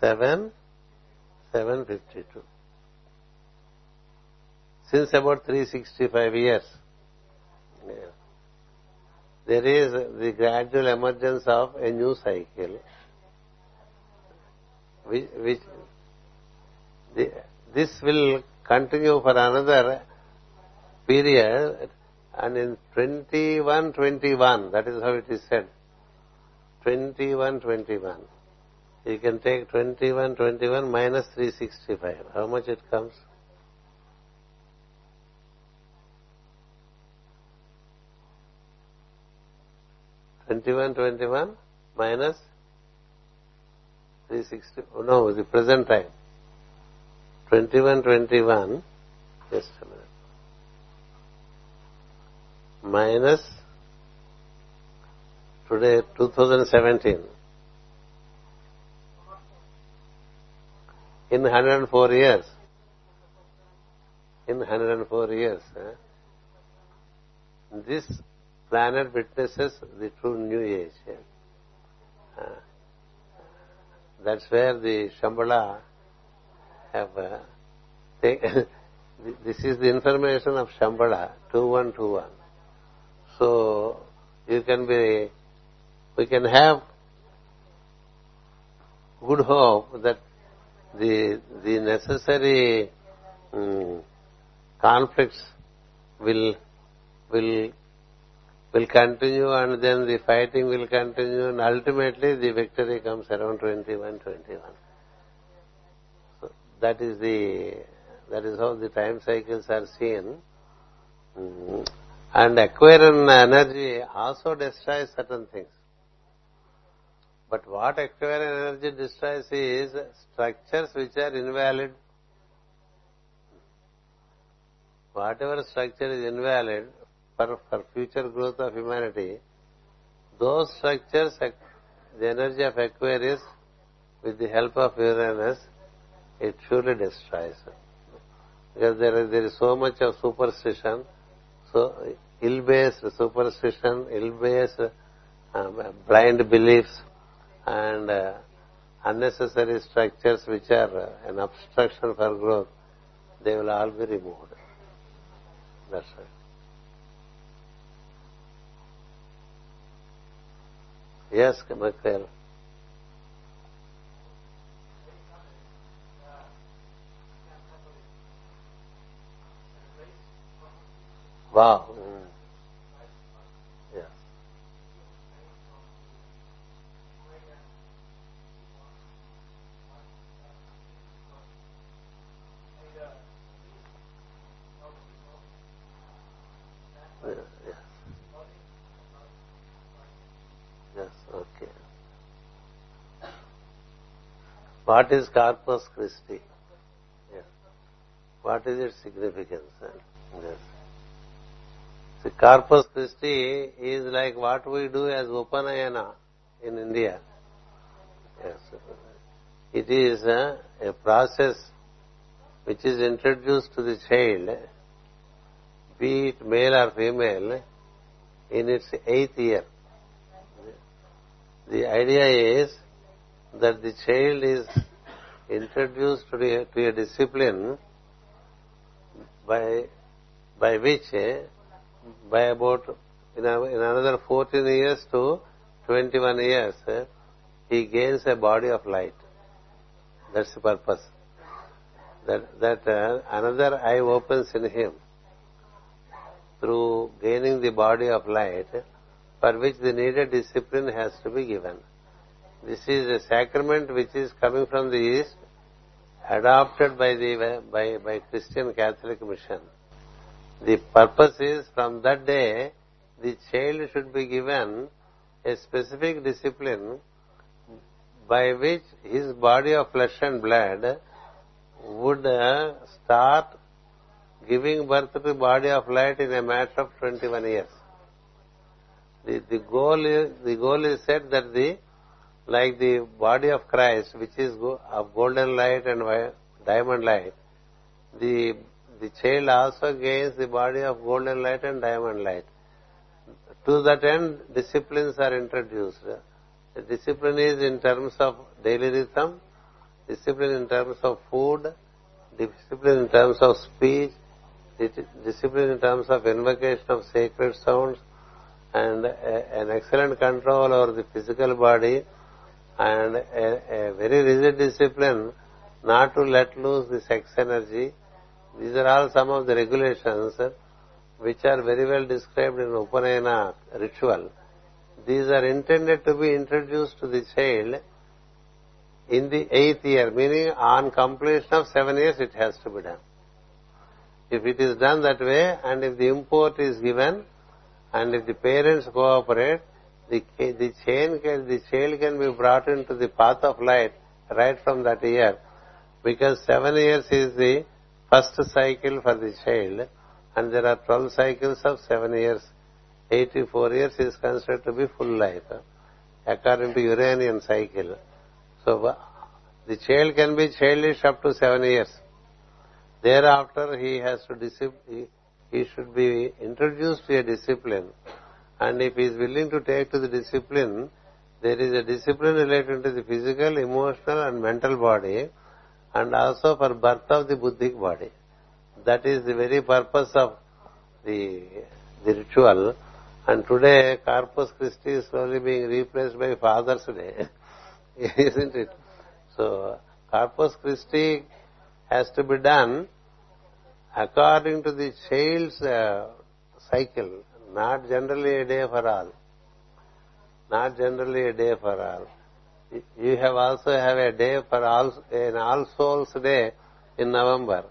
7 0.00 0.52
752 1.52 2.42
since 4.90 5.10
about 5.12 5.44
365 5.44 6.34
years. 6.34 6.62
There 9.46 9.64
is 9.64 9.92
the 9.92 10.32
gradual 10.32 10.86
emergence 10.86 11.42
of 11.46 11.74
a 11.76 11.90
new 11.90 12.14
cycle 12.14 12.78
which, 15.04 15.60
this 17.74 17.90
will 18.02 18.42
continue 18.64 19.20
for 19.22 19.30
another 19.30 20.02
period 21.06 21.90
and 22.38 22.56
in 22.56 22.76
21-21, 22.96 24.72
that 24.72 24.86
is 24.88 25.02
how 25.02 25.14
it 25.14 25.24
is 25.28 25.40
said, 25.48 25.66
21-21, 26.86 28.18
you 29.04 29.18
can 29.18 29.38
take 29.40 29.70
21-21 29.70 30.90
minus 30.90 31.26
365. 31.34 32.16
How 32.34 32.46
much 32.46 32.68
it 32.68 32.80
comes? 32.90 33.12
Twenty-one, 40.48 40.94
twenty-one 40.94 41.56
minus 41.94 42.38
three 44.28 44.42
sixty. 44.44 44.80
Oh, 44.94 45.02
no, 45.02 45.30
the 45.34 45.44
present 45.44 45.86
time. 45.86 46.06
Twenty-one, 47.50 48.02
twenty-one. 48.02 48.82
Minute. 49.50 49.97
Minus 52.82 53.40
today 55.68 56.00
2017 56.16 57.18
in 61.30 61.42
104 61.42 62.12
years. 62.12 62.44
In 64.46 64.58
104 64.60 65.32
years 65.34 65.60
eh, 65.76 65.94
this 67.86 68.10
planet 68.70 69.12
witnesses 69.12 69.72
the 70.00 70.10
true 70.20 70.38
new 70.38 70.60
age 70.60 70.92
uh, 72.40 72.44
that's 74.24 74.44
where 74.48 74.78
the 74.78 75.10
Shambhala 75.20 75.80
have 76.94 77.10
uh, 77.16 77.38
this 78.22 79.58
is 79.64 79.78
the 79.78 79.90
information 79.90 80.56
of 80.56 80.68
Shambhala 80.80 81.32
2121 81.52 82.37
So 83.38 84.00
you 84.48 84.62
can 84.62 84.86
be, 84.86 85.28
we 86.16 86.26
can 86.26 86.44
have 86.44 86.82
good 89.26 89.40
hope 89.40 90.02
that 90.02 90.18
the 90.98 91.40
the 91.64 91.80
necessary 91.80 92.90
um, 93.52 94.02
conflicts 94.80 95.42
will 96.20 96.54
will 97.30 97.70
will 98.72 98.86
continue 98.86 99.52
and 99.52 99.82
then 99.82 100.06
the 100.06 100.18
fighting 100.26 100.66
will 100.66 100.86
continue 100.86 101.48
and 101.48 101.60
ultimately 101.60 102.36
the 102.36 102.52
victory 102.52 103.00
comes 103.00 103.26
around 103.30 103.58
21 103.58 104.18
21 104.20 104.60
so 106.40 106.50
that 106.80 107.00
is 107.00 107.18
the 107.18 107.74
that 108.30 108.44
is 108.44 108.58
how 108.58 108.74
the 108.74 108.88
time 108.90 109.20
cycles 109.24 109.64
are 109.70 109.86
seen. 109.98 110.36
Um, 111.36 111.84
And 112.34 112.58
Aquarian 112.58 113.28
energy 113.28 114.02
also 114.14 114.54
destroys 114.54 115.08
certain 115.16 115.46
things. 115.46 115.68
But 117.50 117.66
what 117.66 117.98
Aquarian 117.98 118.76
energy 118.76 118.96
destroys 118.96 119.46
is 119.50 119.92
structures 120.32 120.90
which 120.94 121.16
are 121.16 121.34
invalid. 121.34 121.92
Whatever 125.14 125.64
structure 125.70 126.12
is 126.12 126.24
invalid 126.32 126.88
for, 127.36 127.58
for 127.70 127.84
future 127.94 128.28
growth 128.28 128.60
of 128.60 128.74
humanity, 128.74 129.38
those 130.38 130.72
structures, 130.76 131.36
the 132.20 132.28
energy 132.28 132.62
of 132.62 132.76
Aquarius, 132.76 133.40
with 134.22 134.38
the 134.38 134.48
help 134.48 134.76
of 134.76 134.98
Uranus, 134.98 135.58
it 136.40 136.54
surely 136.68 136.94
destroys. 136.94 137.54
Because 138.74 138.98
there 138.98 139.24
is, 139.24 139.30
there 139.30 139.46
is 139.46 139.56
so 139.58 139.74
much 139.74 140.00
of 140.00 140.14
superstition, 140.20 141.04
So, 141.72 141.94
ill-based 142.40 143.04
superstition, 143.16 144.06
ill-based 144.10 144.80
uh, 145.54 145.92
blind 146.06 146.48
beliefs 146.50 147.00
and 147.66 148.10
uh, 148.10 148.34
unnecessary 149.04 149.80
structures 149.80 150.40
which 150.46 150.70
are 150.70 150.98
uh, 150.98 151.28
an 151.28 151.38
obstruction 151.38 152.14
for 152.14 152.34
growth, 152.36 152.68
they 153.44 153.54
will 153.56 153.70
all 153.70 153.90
be 153.90 154.04
removed. 154.06 154.54
That's 155.90 156.06
right. 156.16 156.26
Wow. 171.58 171.86
Yeah. 173.92 174.02
Yes. 187.26 187.76
Yes. 190.96 191.08
Okay. 191.34 191.72
What 194.84 195.10
is 195.10 195.28
Corpus 195.28 195.88
Christi? 195.92 196.40
Yeah. 197.34 197.40
What 198.42 198.64
is 198.68 198.78
its 198.78 198.96
significance? 199.02 199.62
Yes. 200.40 200.67
The 202.22 202.30
Corpus 202.30 202.84
Christi 202.92 203.70
is 203.80 204.04
like 204.12 204.36
what 204.36 204.68
we 204.70 204.88
do 204.88 205.08
as 205.08 205.28
Upanayana 205.28 206.14
in 206.64 206.76
India. 206.76 207.20
Yes. 208.44 208.58
It 209.72 209.88
is 209.88 210.24
a, 210.24 210.58
a 210.82 210.92
process 210.92 211.56
which 212.64 212.84
is 212.84 213.00
introduced 213.00 213.72
to 213.74 213.82
the 213.82 213.96
child, 214.08 214.58
be 215.98 216.28
it 216.28 216.44
male 216.44 216.74
or 216.74 216.90
female, 216.90 217.62
in 218.50 218.68
its 218.68 218.86
eighth 219.06 219.38
year. 219.38 219.64
The 221.70 221.86
idea 221.86 222.62
is 222.62 222.74
that 223.60 223.80
the 223.80 223.92
child 224.04 224.42
is 224.42 224.66
introduced 225.48 226.24
to 226.30 226.36
a, 226.36 226.64
to 226.64 226.88
a 226.88 226.92
discipline 226.92 227.78
by 229.46 229.84
by 230.58 230.78
which 230.78 231.12
by 232.30 232.42
about 232.42 232.96
in, 233.36 233.44
another 233.44 234.18
14 234.26 234.66
years 234.66 235.04
to 235.12 235.40
21 235.86 236.38
years 236.38 236.74
he 237.68 237.86
gains 237.86 238.22
a 238.26 238.36
body 238.36 238.68
of 238.68 238.84
light. 238.86 239.14
That's 240.34 240.52
the 240.54 240.60
purpose. 240.60 241.00
That 242.26 242.60
that 242.60 242.86
uh, 242.86 243.20
another 243.30 243.76
eye 243.76 244.00
opens 244.00 244.50
in 244.54 244.68
him. 244.68 244.92
Through 246.60 247.12
gaining 247.22 247.60
the 247.60 247.70
body 247.70 248.08
of 248.08 248.26
light 248.26 248.66
for 249.40 249.58
which 249.58 249.76
the 249.78 249.92
needed 249.92 250.30
discipline 250.30 250.88
has 250.88 251.12
to 251.22 251.30
be 251.30 251.46
given. 251.46 251.76
This 252.64 252.80
is 252.88 253.06
a 253.06 253.20
sacrament 253.28 253.92
which 253.94 254.14
is 254.14 254.32
coming 254.40 254.66
from 254.66 254.90
the 254.90 254.96
East, 254.96 255.36
adopted 256.28 256.98
by 256.98 257.14
the 257.14 257.62
by, 257.70 257.98
by 257.98 258.18
Christian 258.18 258.74
Catholic 258.74 259.22
mission. 259.22 259.60
The 260.64 260.76
purpose 260.92 261.38
is 261.40 261.66
from 261.74 262.02
that 262.02 262.26
day 262.26 262.72
the 263.22 263.36
child 263.50 263.88
should 263.92 264.12
be 264.12 264.26
given 264.26 264.88
a 265.44 265.56
specific 265.56 266.24
discipline 266.24 266.98
by 268.28 268.52
which 268.52 268.82
his 269.02 269.32
body 269.32 269.74
of 269.74 269.90
flesh 269.92 270.16
and 270.20 270.42
blood 270.42 271.00
would 271.84 272.26
uh, 272.26 272.74
start 272.96 273.46
giving 274.48 274.86
birth 274.86 275.12
to 275.12 275.18
the 275.20 275.34
body 275.34 275.70
of 275.70 275.88
light 275.88 276.20
in 276.20 276.32
a 276.32 276.42
matter 276.42 276.82
of 276.82 276.90
21 276.98 277.44
years. 277.44 277.70
The, 279.24 279.42
the 279.48 279.58
goal 279.58 280.04
is, 280.04 280.30
the 280.44 280.56
goal 280.56 280.84
is 280.84 281.00
set 281.04 281.30
that 281.30 281.52
the 281.52 281.78
like 282.46 282.78
the 282.78 283.06
body 283.18 283.50
of 283.50 283.68
Christ, 283.68 284.14
which 284.14 284.36
is 284.38 284.54
of 284.90 285.14
golden 285.14 285.54
light 285.54 285.86
and 285.86 286.32
diamond 286.64 287.04
light, 287.04 287.34
the 288.18 288.56
the 289.00 289.10
child 289.20 289.48
also 289.48 289.92
gains 289.98 290.36
the 290.36 290.46
body 290.46 290.82
of 290.82 291.02
golden 291.02 291.42
light 291.42 291.64
and 291.64 291.80
diamond 291.80 292.24
light. 292.24 292.44
To 293.66 293.82
that 293.82 294.02
end, 294.04 294.38
disciplines 294.54 295.18
are 295.18 295.36
introduced. 295.36 295.98
Discipline 296.88 297.38
is 297.38 297.62
in 297.62 297.80
terms 297.80 298.14
of 298.18 298.36
daily 298.62 298.90
rhythm, 298.90 299.40
discipline 300.06 300.52
in 300.52 300.68
terms 300.68 300.96
of 301.02 301.18
food, 301.30 301.74
discipline 302.38 302.98
in 302.98 303.08
terms 303.08 303.38
of 303.40 303.56
speech, 303.56 304.12
discipline 305.24 305.70
in 305.70 305.80
terms 305.80 306.06
of 306.08 306.26
invocation 306.26 306.84
of 306.88 307.04
sacred 307.12 307.56
sounds, 307.56 307.98
and 308.72 309.04
an 309.04 309.70
excellent 309.70 310.18
control 310.18 310.72
over 310.72 310.92
the 310.92 311.04
physical 311.12 311.54
body 311.56 312.04
and 312.78 313.16
a 313.16 313.92
very 313.98 314.22
rigid 314.22 314.58
discipline 314.58 315.32
not 315.84 316.14
to 316.14 316.22
let 316.22 316.56
loose 316.56 316.88
the 316.90 317.00
sex 317.00 317.28
energy. 317.36 317.92
These 318.58 318.74
are 318.74 318.86
all 318.86 319.10
some 319.10 319.30
of 319.30 319.46
the 319.46 319.54
regulations 319.54 320.34
which 321.18 321.44
are 321.44 321.62
very 321.62 321.84
well 321.86 322.06
described 322.06 322.58
in 322.58 322.68
Upanayana 322.68 323.54
ritual. 323.78 324.30
These 325.06 325.28
are 325.28 325.44
intended 325.46 326.04
to 326.04 326.14
be 326.14 326.34
introduced 326.34 326.98
to 327.00 327.06
the 327.06 327.24
child 327.34 327.80
in 329.08 329.30
the 329.30 329.48
eighth 329.50 329.84
year, 329.84 330.10
meaning 330.10 330.50
on 330.50 330.90
completion 330.90 331.52
of 331.52 331.66
seven 331.68 331.96
years 331.96 332.16
it 332.18 332.32
has 332.34 332.58
to 332.64 332.70
be 332.70 332.82
done. 332.82 332.98
If 334.30 334.44
it 334.44 334.60
is 334.60 334.76
done 334.76 335.02
that 335.02 335.20
way 335.20 335.58
and 335.64 335.84
if 335.84 335.96
the 335.96 336.08
import 336.08 336.58
is 336.58 336.78
given 336.80 337.24
and 337.92 338.14
if 338.14 338.26
the 338.26 338.34
parents 338.34 338.86
cooperate, 338.92 339.60
the, 340.10 340.22
the 340.38 340.72
chain 340.84 341.20
can, 341.20 341.48
the 341.48 341.60
child 341.70 342.00
can 342.00 342.18
be 342.18 342.30
brought 342.32 342.68
into 342.68 342.94
the 342.94 343.08
path 343.08 343.38
of 343.42 343.60
light 343.62 343.92
right 344.30 344.58
from 344.64 344.82
that 344.82 345.02
year 345.02 345.38
because 346.02 346.38
seven 346.44 346.74
years 346.74 347.06
is 347.10 347.36
the 348.10 348.22
first 348.22 348.52
cycle 348.52 349.00
for 349.02 349.14
the 349.14 349.32
child 349.44 349.88
and 350.36 350.52
there 350.52 350.66
are 350.66 350.76
12 350.76 351.12
cycles 351.12 351.58
of 351.64 351.78
seven 351.80 352.12
years. 352.12 352.42
84 353.10 353.74
years 353.74 353.92
is 353.98 354.16
considered 354.16 354.64
to 354.64 354.72
be 354.72 354.86
full 354.96 355.18
life 355.18 355.42
according 356.26 356.74
to 356.74 356.80
Uranian 356.80 357.40
cycle. 357.40 357.96
So 358.64 358.84
uh, 358.84 358.96
the 359.66 359.76
child 359.76 360.14
can 360.14 360.36
be 360.36 360.50
childish 360.58 361.04
up 361.04 361.22
to 361.22 361.34
seven 361.34 361.62
years. 361.62 361.88
Thereafter 363.02 363.78
he 363.78 363.96
has 363.98 364.20
to 364.28 364.72
he 365.50 365.64
should 365.74 365.94
be 365.94 366.32
introduced 366.40 367.06
to 367.06 367.18
a 367.18 367.22
discipline 367.22 367.88
and 368.60 368.82
if 368.82 368.96
he 368.96 369.04
is 369.04 369.16
willing 369.16 369.50
to 369.50 369.60
take 369.60 369.90
to 369.92 369.98
the 369.98 370.08
discipline, 370.08 370.90
there 371.40 371.58
is 371.58 371.72
a 371.72 371.82
discipline 371.82 372.34
related 372.34 372.82
to 372.82 372.90
the 372.90 373.02
physical, 373.02 373.56
emotional 373.56 374.22
and 374.22 374.42
mental 374.42 374.76
body 374.76 375.28
and 375.94 376.14
also 376.14 376.56
for 376.56 376.74
birth 376.74 377.10
of 377.10 377.28
the 377.28 377.36
buddhic 377.36 377.78
body. 377.78 378.10
That 378.84 379.04
is 379.06 379.24
the 379.24 379.34
very 379.34 379.62
purpose 379.62 380.10
of 380.14 380.36
the, 381.04 381.42
the 382.04 382.14
ritual. 382.14 382.76
And 383.26 383.46
today 383.46 383.98
Corpus 384.04 384.50
Christi 384.58 384.90
is 384.90 385.06
slowly 385.10 385.38
being 385.38 385.68
replaced 385.68 386.18
by 386.18 386.34
Father's 386.36 386.84
Day. 386.86 387.28
Isn't 388.16 388.54
it? 388.54 388.70
So 389.36 389.78
Corpus 390.10 390.54
Christi 390.62 391.24
has 391.90 392.10
to 392.12 392.22
be 392.22 392.38
done 392.38 392.88
according 393.96 394.62
to 394.62 394.72
the 394.72 394.92
child's 395.08 395.60
uh, 395.60 396.08
cycle 396.70 397.24
not 397.52 397.88
generally 397.88 398.36
a 398.42 398.44
day 398.44 398.64
for 398.66 398.86
all. 398.86 399.12
Not 400.50 400.76
generally 400.76 401.28
a 401.28 401.32
day 401.32 401.54
for 401.60 401.80
all. 401.80 402.06
You 402.70 403.16
have 403.16 403.34
also 403.34 403.70
have 403.70 403.96
a 403.96 404.12
day 404.12 404.40
for 404.48 404.62
all, 404.64 405.04
an 405.10 405.36
All 405.36 405.66
Souls 405.76 406.12
Day 406.22 406.52
in 406.98 407.12
November, 407.12 407.64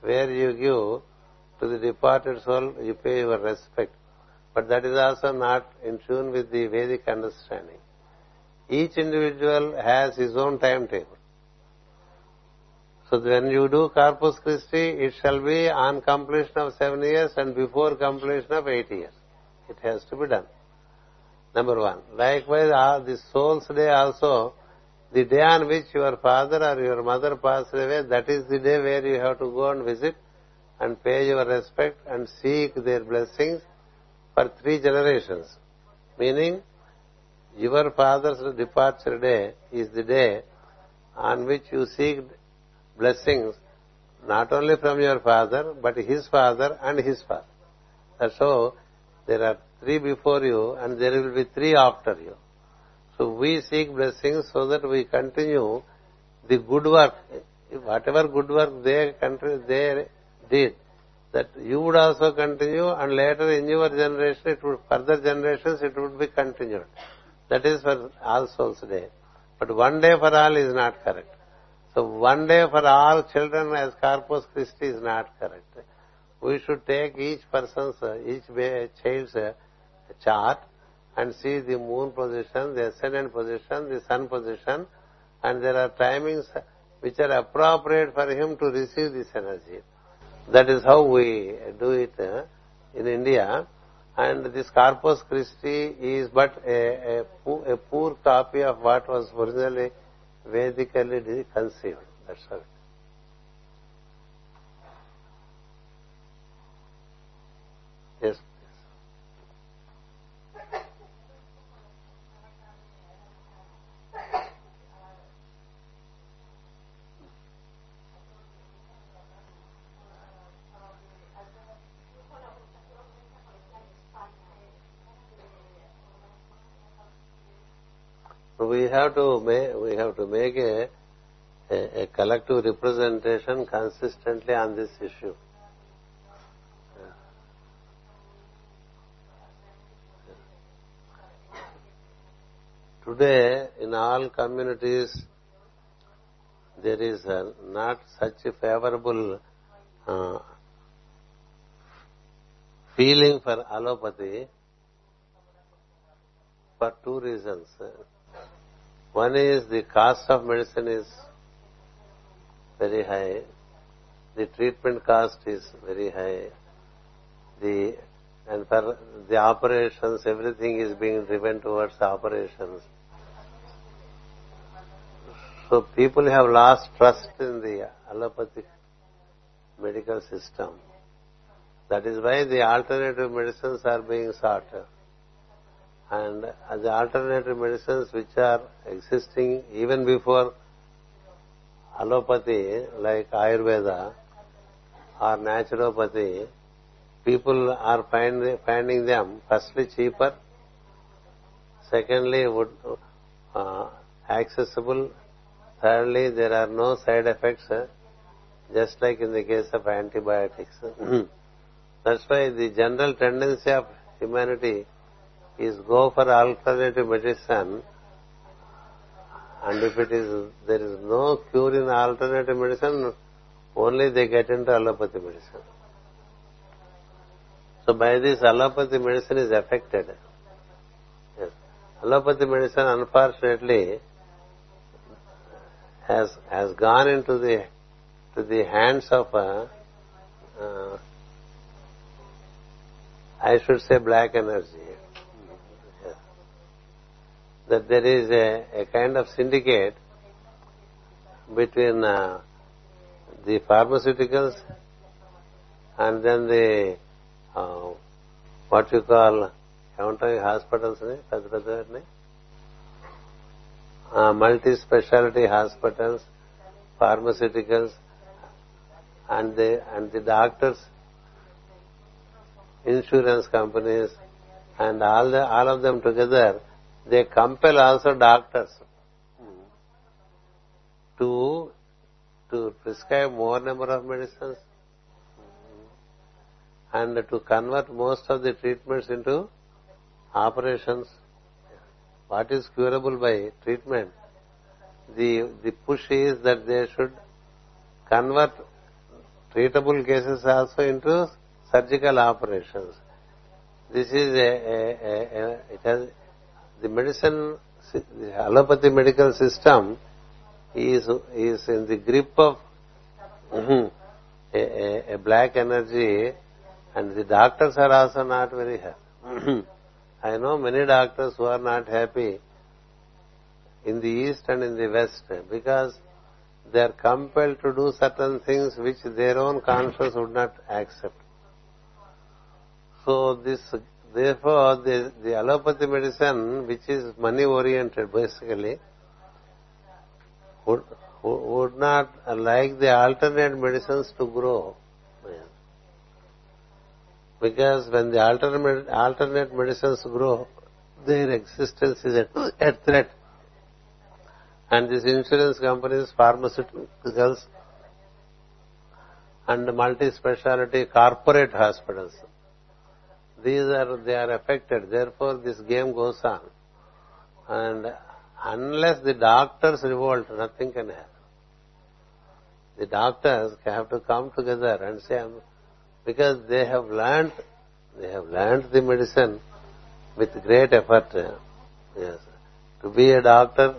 where 0.00 0.30
you 0.30 0.52
give 0.52 1.02
to 1.60 1.68
the 1.68 1.78
departed 1.78 2.42
soul, 2.42 2.74
you 2.82 2.94
pay 2.94 3.20
your 3.20 3.38
respect. 3.38 3.92
But 4.54 4.68
that 4.68 4.84
is 4.84 4.96
also 4.96 5.32
not 5.32 5.72
in 5.84 5.98
tune 6.06 6.30
with 6.30 6.52
the 6.52 6.66
Vedic 6.68 7.08
understanding. 7.08 7.78
Each 8.68 8.96
individual 8.96 9.76
has 9.76 10.16
his 10.16 10.36
own 10.36 10.58
timetable. 10.58 11.18
So 13.10 13.20
when 13.20 13.50
you 13.50 13.68
do 13.68 13.90
Corpus 13.90 14.38
Christi, 14.38 14.88
it 14.88 15.14
shall 15.20 15.40
be 15.44 15.68
on 15.68 16.00
completion 16.00 16.56
of 16.56 16.74
seven 16.74 17.02
years 17.02 17.32
and 17.36 17.54
before 17.54 17.96
completion 17.96 18.52
of 18.52 18.68
eight 18.68 18.90
years. 18.90 19.12
It 19.68 19.76
has 19.82 20.04
to 20.10 20.16
be 20.16 20.28
done. 20.28 20.46
Number 21.54 21.78
one. 21.78 22.00
Likewise, 22.14 22.72
uh, 22.74 22.98
the 23.00 23.18
soul's 23.32 23.66
day 23.68 23.88
also, 23.88 24.54
the 25.12 25.24
day 25.24 25.40
on 25.40 25.68
which 25.68 25.86
your 25.94 26.16
father 26.16 26.62
or 26.64 26.82
your 26.82 27.02
mother 27.02 27.36
passed 27.36 27.72
away, 27.72 28.02
that 28.02 28.28
is 28.28 28.48
the 28.48 28.58
day 28.58 28.80
where 28.80 29.06
you 29.06 29.20
have 29.20 29.38
to 29.38 29.46
go 29.46 29.70
and 29.70 29.84
visit 29.84 30.16
and 30.80 31.02
pay 31.02 31.26
your 31.28 31.46
respect 31.46 31.98
and 32.08 32.28
seek 32.42 32.74
their 32.74 33.04
blessings 33.04 33.62
for 34.34 34.50
three 34.60 34.80
generations. 34.82 35.46
Meaning, 36.18 36.60
your 37.56 37.90
father's 37.92 38.56
departure 38.56 39.18
day 39.18 39.54
is 39.70 39.88
the 39.94 40.02
day 40.02 40.42
on 41.16 41.46
which 41.46 41.62
you 41.70 41.86
seek 41.96 42.18
blessings 42.98 43.54
not 44.26 44.52
only 44.52 44.76
from 44.76 45.00
your 45.00 45.20
father, 45.20 45.74
but 45.80 45.96
his 45.96 46.26
father 46.28 46.78
and 46.82 46.98
his 46.98 47.22
father. 47.22 47.44
That's 48.18 48.36
how 48.38 48.74
there 49.26 49.42
are 49.44 49.58
three 49.84 49.98
before 49.98 50.44
you 50.44 50.72
and 50.72 51.00
there 51.00 51.12
will 51.12 51.34
be 51.34 51.44
three 51.54 51.74
after 51.76 52.16
you. 52.20 52.34
So 53.16 53.32
we 53.32 53.60
seek 53.60 53.92
blessings 53.94 54.50
so 54.52 54.66
that 54.68 54.88
we 54.88 55.04
continue 55.04 55.82
the 56.48 56.58
good 56.58 56.84
work. 56.84 57.14
Whatever 57.70 58.28
good 58.28 58.48
work 58.48 58.84
they, 58.84 59.14
they 59.68 60.06
did, 60.50 60.74
that 61.32 61.50
you 61.60 61.80
would 61.80 61.96
also 61.96 62.32
continue 62.32 62.88
and 62.88 63.14
later 63.14 63.50
in 63.52 63.68
your 63.68 63.88
generation, 63.88 64.42
it 64.46 64.62
would, 64.62 64.78
further 64.88 65.20
generations, 65.20 65.82
it 65.82 65.96
would 65.96 66.18
be 66.18 66.26
continued. 66.26 66.86
That 67.48 67.64
is 67.66 67.82
for 67.82 68.10
All 68.22 68.48
Souls 68.56 68.80
Day. 68.80 69.08
But 69.58 69.74
one 69.74 70.00
day 70.00 70.14
for 70.18 70.34
all 70.34 70.56
is 70.56 70.74
not 70.74 71.02
correct. 71.04 71.34
So 71.94 72.04
one 72.04 72.46
day 72.48 72.64
for 72.70 72.84
all 72.84 73.22
children 73.32 73.74
as 73.76 73.92
Corpus 74.00 74.44
Christi 74.52 74.86
is 74.86 75.02
not 75.02 75.38
correct 75.38 75.64
we 76.44 76.60
should 76.64 76.86
take 76.86 77.16
each 77.18 77.40
person's, 77.50 77.96
each 78.26 78.44
child's 79.02 79.34
chart 80.22 80.58
and 81.16 81.34
see 81.34 81.60
the 81.60 81.78
moon 81.78 82.10
position, 82.12 82.74
the 82.74 82.88
ascendant 82.88 83.32
position, 83.32 83.88
the 83.88 84.02
sun 84.08 84.28
position, 84.28 84.86
and 85.42 85.62
there 85.62 85.76
are 85.76 85.90
timings 85.90 86.44
which 87.00 87.18
are 87.18 87.32
appropriate 87.32 88.14
for 88.14 88.28
him 88.30 88.56
to 88.56 88.66
receive 88.66 89.12
this 89.12 89.28
energy. 89.34 89.78
That 90.52 90.68
is 90.68 90.82
how 90.82 91.04
we 91.04 91.54
do 91.78 91.90
it 91.90 92.14
uh, 92.18 92.44
in 92.94 93.06
India. 93.06 93.66
And 94.16 94.46
this 94.46 94.70
Corpus 94.70 95.22
Christi 95.28 95.94
is 96.00 96.28
but 96.28 96.62
a, 96.66 97.24
a, 97.46 97.50
a 97.50 97.76
poor 97.76 98.14
copy 98.22 98.62
of 98.62 98.78
what 98.80 99.08
was 99.08 99.28
originally 99.36 99.90
Vedically 100.46 101.44
conceived. 101.54 101.96
That's 102.26 102.40
all. 102.50 102.60
Yes. 108.22 108.36
We 128.94 129.96
have 129.96 130.14
to 130.14 130.24
make 130.24 130.56
a, 130.56 130.88
a, 131.68 132.02
a 132.02 132.06
collective 132.06 132.64
representation 132.64 133.66
consistently 133.66 134.54
on 134.54 134.76
this 134.76 134.90
issue. 135.00 135.34
Today, 143.04 143.66
in 143.80 143.94
all 143.94 144.28
communities, 144.28 145.24
there 146.80 147.02
is 147.02 147.26
not 147.66 147.98
such 148.20 148.44
a 148.44 148.52
favorable 148.52 149.40
uh, 150.06 150.38
feeling 152.96 153.40
for 153.40 153.64
allopathy 153.72 154.46
for 156.78 156.94
two 157.02 157.18
reasons. 157.18 157.66
One 159.14 159.36
is 159.36 159.68
the 159.68 159.84
cost 159.84 160.28
of 160.28 160.44
medicine 160.44 160.88
is 160.88 161.06
very 162.80 163.04
high. 163.04 163.42
The 164.34 164.46
treatment 164.46 165.04
cost 165.06 165.38
is 165.46 165.62
very 165.86 166.10
high. 166.10 166.48
The 167.60 167.96
and 168.48 168.66
for 168.66 168.98
the 169.28 169.36
operations, 169.36 170.22
everything 170.26 170.80
is 170.80 170.94
being 170.94 171.24
driven 171.26 171.60
towards 171.60 171.94
operations. 172.00 172.82
So 175.70 175.82
people 175.82 176.28
have 176.28 176.50
lost 176.50 176.90
trust 176.98 177.28
in 177.38 177.60
the 177.60 177.90
allopathic 178.10 178.66
medical 179.80 180.20
system. 180.22 180.70
That 181.88 182.04
is 182.04 182.20
why 182.20 182.42
the 182.42 182.62
alternative 182.62 183.30
medicines 183.30 183.82
are 183.84 184.02
being 184.02 184.32
sought 184.40 184.64
and 186.14 186.44
the 186.84 186.90
alternative 187.00 187.58
medicines 187.64 188.12
which 188.12 188.36
are 188.36 188.62
existing 188.94 189.62
even 189.72 190.04
before 190.04 190.54
allopathy 192.00 192.84
like 192.98 193.30
Ayurveda 193.30 194.12
or 195.20 195.36
naturopathy, 195.38 196.46
people 197.24 197.72
are 197.72 198.02
find, 198.10 198.58
finding 198.66 199.06
them 199.06 199.40
firstly 199.48 199.86
cheaper, 199.96 200.34
secondly 201.90 202.46
would, 202.46 202.72
uh, 203.54 203.88
accessible, 204.28 205.10
thirdly 205.80 206.30
there 206.30 206.52
are 206.52 206.66
no 206.66 206.96
side 207.04 207.26
effects, 207.26 207.70
uh, 207.70 207.86
just 208.72 209.00
like 209.00 209.20
in 209.20 209.32
the 209.32 209.44
case 209.44 209.68
of 209.72 209.86
antibiotics. 209.86 210.76
That's 212.04 212.24
why 212.28 212.50
the 212.50 212.70
general 212.70 213.14
tendency 213.14 213.70
of 213.70 213.86
humanity 214.18 214.86
is 215.58 215.76
go 215.86 216.10
for 216.10 216.30
alternative 216.30 217.06
medicine 217.06 217.82
and 219.64 219.82
if 219.82 219.98
it 219.98 220.12
is 220.12 220.50
there 220.66 220.82
is 220.82 220.98
no 221.00 221.40
cure 221.50 221.74
in 221.80 221.88
alternative 221.88 222.56
medicine 222.56 223.12
only 223.76 224.10
they 224.10 224.26
get 224.28 224.50
into 224.50 224.70
allopathy 224.72 225.20
medicine. 225.20 225.64
So 227.84 227.94
by 227.94 228.18
this 228.18 228.40
allopathy 228.40 228.98
medicine 228.98 229.38
is 229.38 229.50
affected. 229.50 230.06
Yes. 231.38 231.50
allopathy 232.02 232.46
medicine 232.46 232.86
unfortunately 232.86 233.98
has 236.06 236.30
has 236.50 236.74
gone 236.74 237.08
into 237.08 237.38
the 237.38 237.64
to 238.34 238.42
the 238.42 238.64
hands 238.64 239.06
of 239.10 239.32
a, 239.34 239.70
uh, 240.60 240.98
I 243.40 243.58
should 243.64 243.80
say 243.82 243.98
black 243.98 244.34
energy 244.34 244.93
that 247.67 247.87
there 247.87 248.05
is 248.05 248.29
a, 248.31 248.47
a 248.81 248.85
kind 248.87 249.15
of 249.17 249.27
syndicate 249.29 249.95
between 251.55 252.03
uh, 252.03 252.39
the 253.45 253.59
pharmaceuticals 253.61 254.55
and 255.97 256.23
then 256.23 256.47
the 256.47 256.97
uh, 257.55 257.89
what 258.71 258.91
you 258.91 259.01
call 259.03 259.37
ఏమంటాయి 259.97 260.35
హాస్పిటల్స్ని 260.39 261.15
పెద్ద 261.29 261.45
పెద్దవాటిని 261.53 262.01
multi 264.41 264.73
speciality 264.83 265.43
hospitals 265.45 266.23
pharmaceuticals 267.01 267.97
and 269.37 269.51
the 269.59 269.67
and 269.95 270.07
the 270.13 270.21
doctors 270.31 270.83
insurance 272.85 273.47
companies 273.57 274.13
and 274.85 275.03
all 275.11 275.31
the 275.35 275.41
all 275.55 275.71
of 275.73 275.81
them 275.87 275.99
together 276.07 276.57
they 277.06 277.24
compel 277.24 277.78
also 277.78 278.14
doctors 278.14 278.70
to 281.18 281.70
to 282.50 282.74
prescribe 282.82 283.32
more 283.32 283.60
number 283.60 283.86
of 283.86 284.04
medicines 284.04 284.58
and 286.92 287.16
to 287.30 287.40
convert 287.40 287.92
most 287.92 288.24
of 288.28 288.42
the 288.42 288.52
treatments 288.54 289.08
into 289.08 289.48
operations. 290.34 291.08
What 292.28 292.50
is 292.50 292.68
curable 292.74 293.18
by 293.18 293.50
treatment? 293.64 294.10
The 295.16 295.50
the 295.62 295.72
push 295.72 296.10
is 296.10 296.42
that 296.42 296.66
they 296.66 296.86
should 296.94 297.12
convert 298.08 298.52
treatable 299.54 300.04
cases 300.06 300.44
also 300.44 300.82
into 300.82 301.28
surgical 301.70 302.18
operations. 302.18 302.94
This 303.92 304.08
is 304.08 304.34
a, 304.34 304.50
a, 304.74 304.78
a, 305.10 305.42
a 305.42 305.50
it 305.74 305.80
has 305.84 306.08
the 306.84 306.90
medicine, 306.90 307.56
the 307.92 308.32
allopathy 308.46 308.90
medical 309.00 309.32
system 309.32 309.96
is 310.74 311.08
is 311.34 311.66
in 311.74 311.86
the 311.90 311.96
grip 312.08 312.32
of 312.36 312.58
mm-hmm, 313.52 313.86
a, 314.52 315.14
a, 315.14 315.18
black 315.18 315.56
energy, 315.56 316.32
and 316.94 317.16
the 317.16 317.24
doctors 317.24 317.78
are 317.78 317.90
also 317.90 318.22
not 318.22 318.50
very 318.50 318.78
happy. 318.78 319.06
Mm-hmm. 319.26 319.60
I 320.22 320.36
know 320.36 320.58
many 320.58 320.84
doctors 320.84 321.34
who 321.38 321.44
are 321.44 321.62
not 321.70 321.88
happy 321.88 322.38
in 323.86 324.00
the 324.00 324.12
east 324.26 324.44
and 324.48 324.62
in 324.62 324.76
the 324.76 324.88
west 324.88 325.22
because 325.50 325.94
they 326.70 326.80
are 326.80 326.94
compelled 327.08 327.60
to 327.62 327.72
do 327.80 327.92
certain 327.98 328.40
things 328.40 328.76
which 328.76 329.02
their 329.16 329.38
own 329.38 329.60
conscience 329.62 330.14
would 330.14 330.34
not 330.34 330.54
accept. 330.68 331.20
So 333.04 333.36
this 333.36 333.60
therefore 334.14 334.76
the, 334.76 335.12
the 335.22 335.34
allopathy 335.40 335.86
medicine 335.86 336.66
which 336.66 336.88
is 336.88 337.16
money 337.18 337.44
oriented 337.44 338.12
basically 338.12 338.78
would, 340.66 340.82
would 341.22 341.76
not 341.76 342.10
like 342.36 342.78
the 342.78 342.94
alternate 342.94 343.58
medicines 343.58 344.12
to 344.18 344.26
grow. 344.26 344.76
Because 347.40 347.90
when 347.90 348.10
the 348.10 348.20
alternate, 348.22 348.88
alternate 348.88 349.54
medicines 349.54 350.00
grow 350.04 350.46
their 351.06 351.30
existence 351.30 352.04
is 352.04 352.14
at, 352.16 352.30
at 352.60 352.84
threat. 352.84 353.10
And 354.70 354.90
these 354.90 355.04
insurance 355.04 355.58
companies 355.58 356.12
pharmaceuticals 356.18 357.44
and 359.46 359.76
multi-speciality 359.76 360.86
corporate 360.86 361.52
hospitals 361.52 362.12
these 363.44 363.68
are 363.78 363.96
they 363.98 364.14
are 364.14 364.32
affected 364.32 364.90
therefore 364.90 365.34
this 365.36 365.60
game 365.60 365.92
goes 365.92 366.18
on. 366.24 366.40
And 367.48 367.92
unless 368.42 369.02
the 369.04 369.14
doctors 369.14 369.82
revolt 369.82 370.26
nothing 370.36 370.72
can 370.72 370.88
happen. 370.88 371.04
The 372.78 372.86
doctors 372.86 373.52
have 373.64 373.90
to 373.90 374.00
come 374.00 374.32
together 374.36 374.76
and 374.82 375.00
say 375.02 375.22
because 376.04 376.48
they 376.48 376.66
have 376.66 376.86
learned 376.86 377.32
they 378.00 378.10
have 378.10 378.24
learned 378.24 378.70
the 378.72 378.82
medicine 378.82 379.40
with 380.16 380.30
great 380.42 380.72
effort. 380.72 381.06
Yes. 381.96 382.18
To 382.82 382.90
be 382.90 383.10
a 383.12 383.22
doctor 383.22 383.76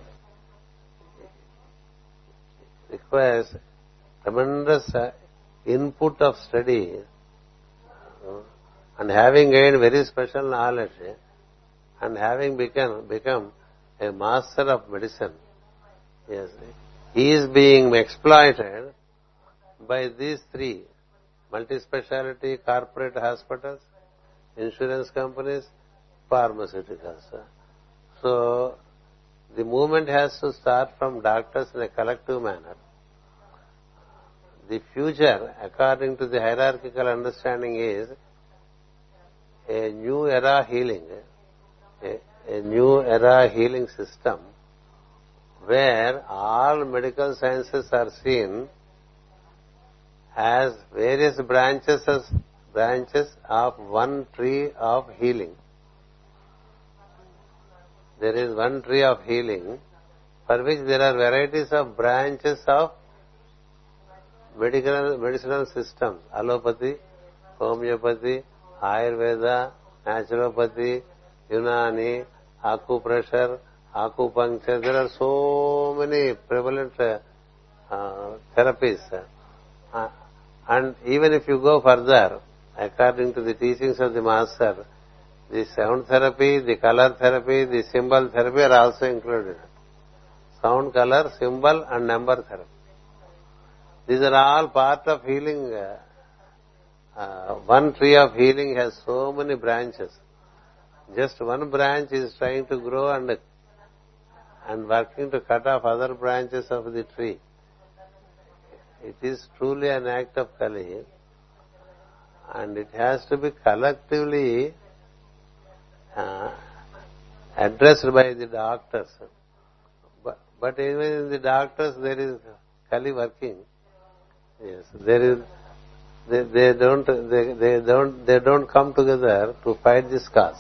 requires 2.90 3.48
tremendous 4.24 4.94
uh, 4.96 5.12
input 5.66 6.22
of 6.22 6.36
study 6.48 6.94
and 8.98 9.10
having 9.10 9.52
gained 9.52 9.80
very 9.80 10.04
special 10.06 10.50
knowledge 10.50 11.00
and 12.02 12.18
having 12.18 12.58
become 12.58 13.08
become 13.08 13.52
a 14.00 14.12
master 14.12 14.66
of 14.76 14.90
medicine 14.90 15.34
yes 16.30 16.50
he 17.14 17.32
is 17.32 17.48
being 17.48 17.94
exploited 17.96 18.94
by 19.88 20.08
these 20.08 20.40
three 20.52 20.84
multi-speciality 21.52 22.58
corporate 22.58 23.16
hospitals 23.16 23.82
insurance 24.58 25.10
companies 25.10 25.66
pharmaceuticals. 26.30 27.24
So 28.22 28.76
the 29.56 29.64
movement 29.64 30.08
has 30.10 30.38
to 30.40 30.54
start 30.54 30.90
from 30.98 31.22
doctors 31.22 31.68
in 31.74 31.82
a 31.82 31.88
collective 31.88 32.42
manner. 32.42 32.76
The 34.70 34.82
future 34.94 35.54
according 35.62 36.18
to 36.18 36.28
the 36.28 36.40
hierarchical 36.40 37.08
understanding 37.08 37.80
is 37.80 38.10
a 39.68 39.90
new 39.92 40.28
era 40.28 40.66
healing 40.70 41.04
a, 42.04 42.20
a 42.48 42.62
new 42.62 43.02
era 43.02 43.50
healing 43.50 43.88
system 43.88 44.40
where 45.66 46.24
all 46.30 46.86
medical 46.86 47.36
sciences 47.36 47.88
are 47.92 48.12
seen 48.24 48.68
as 50.36 50.74
various 50.94 51.40
branches 51.42 52.02
of, 52.08 52.24
branches 52.74 53.28
of 53.50 53.80
one 53.80 54.28
tree 54.34 54.70
of 54.78 55.10
healing. 55.18 55.56
There 58.20 58.36
is 58.36 58.54
one 58.56 58.82
tree 58.82 59.04
of 59.04 59.24
healing 59.24 59.80
for 60.46 60.64
which 60.64 60.86
there 60.86 61.02
are 61.02 61.14
varieties 61.14 61.70
of 61.72 61.98
branches 61.98 62.60
of 62.68 62.92
medical 64.58 65.18
medicinal 65.18 65.66
systems, 65.66 66.20
allopathy, 66.34 66.96
homeopathy, 67.58 68.44
ayurveda, 68.82 69.72
naturopathy, 70.06 71.02
Unani, 71.52 72.26
acupressure, 72.64 73.60
acupuncture. 73.96 74.82
There 74.82 74.98
are 74.98 75.10
so 75.18 75.96
many 75.98 76.34
prevalent 76.48 76.94
uh, 77.00 77.20
therapies. 78.58 79.00
Uh, 79.94 80.10
and 80.68 80.96
even 81.06 81.34
if 81.34 81.48
you 81.48 81.60
go 81.60 81.82
further, 81.82 82.40
according 82.78 83.34
to 83.36 83.42
the 83.42 83.54
teachings 83.54 84.00
of 84.00 84.14
the 84.14 84.22
master, 84.22 84.86
the 85.52 85.66
sound 85.76 86.08
therapy, 86.08 86.60
the 86.60 86.78
color 86.78 87.16
therapy, 87.20 87.66
the 87.66 87.84
symbol 87.92 88.30
therapy 88.30 88.62
are 88.62 88.74
also 88.74 89.06
included. 89.06 89.58
Sound, 90.62 90.94
color, 90.94 91.32
symbol 91.40 91.86
and 91.88 92.08
number 92.08 92.42
therapy. 92.42 92.70
These 94.08 94.22
are 94.22 94.34
all 94.34 94.70
part 94.70 95.08
of 95.08 95.24
healing. 95.24 95.72
Uh, 97.16 97.56
one 97.66 97.94
tree 97.94 98.16
of 98.18 98.36
healing 98.36 98.76
has 98.76 99.00
so 99.06 99.32
many 99.32 99.56
branches. 99.56 100.12
Just 101.16 101.40
one 101.40 101.70
branch 101.70 102.12
is 102.12 102.34
trying 102.38 102.66
to 102.66 102.78
grow 102.78 103.10
and 103.12 103.38
and 104.68 104.88
working 104.88 105.30
to 105.32 105.40
cut 105.40 105.66
off 105.68 105.86
other 105.86 106.14
branches 106.14 106.66
of 106.72 106.92
the 106.92 107.04
tree. 107.04 107.40
It 109.04 109.16
is 109.22 109.48
truly 109.58 109.90
an 109.90 110.08
act 110.08 110.38
of 110.38 110.50
Kali 110.58 111.04
and 112.54 112.78
it 112.78 112.90
has 112.94 113.24
to 113.28 113.38
be 113.38 113.52
collectively 113.64 114.74
uh, 116.16 116.52
addressed 117.56 118.12
by 118.14 118.34
the 118.34 118.48
doctors. 118.48 119.10
But, 120.24 120.40
but 120.60 120.80
even 120.80 121.02
in 121.02 121.30
the 121.30 121.40
doctors 121.40 121.96
there 122.02 122.20
is 122.20 122.40
Kali 122.90 123.12
working. 123.12 123.58
Yes, 124.64 124.86
there 125.00 125.34
is. 125.34 125.40
They, 126.30 126.44
they 126.44 126.74
don't. 126.74 127.06
They, 127.06 127.54
they 127.54 127.86
don't. 127.86 128.26
They 128.26 128.40
don't 128.40 128.68
come 128.68 128.94
together 128.94 129.56
to 129.64 129.76
fight 129.84 130.10
this 130.10 130.28
cause. 130.28 130.58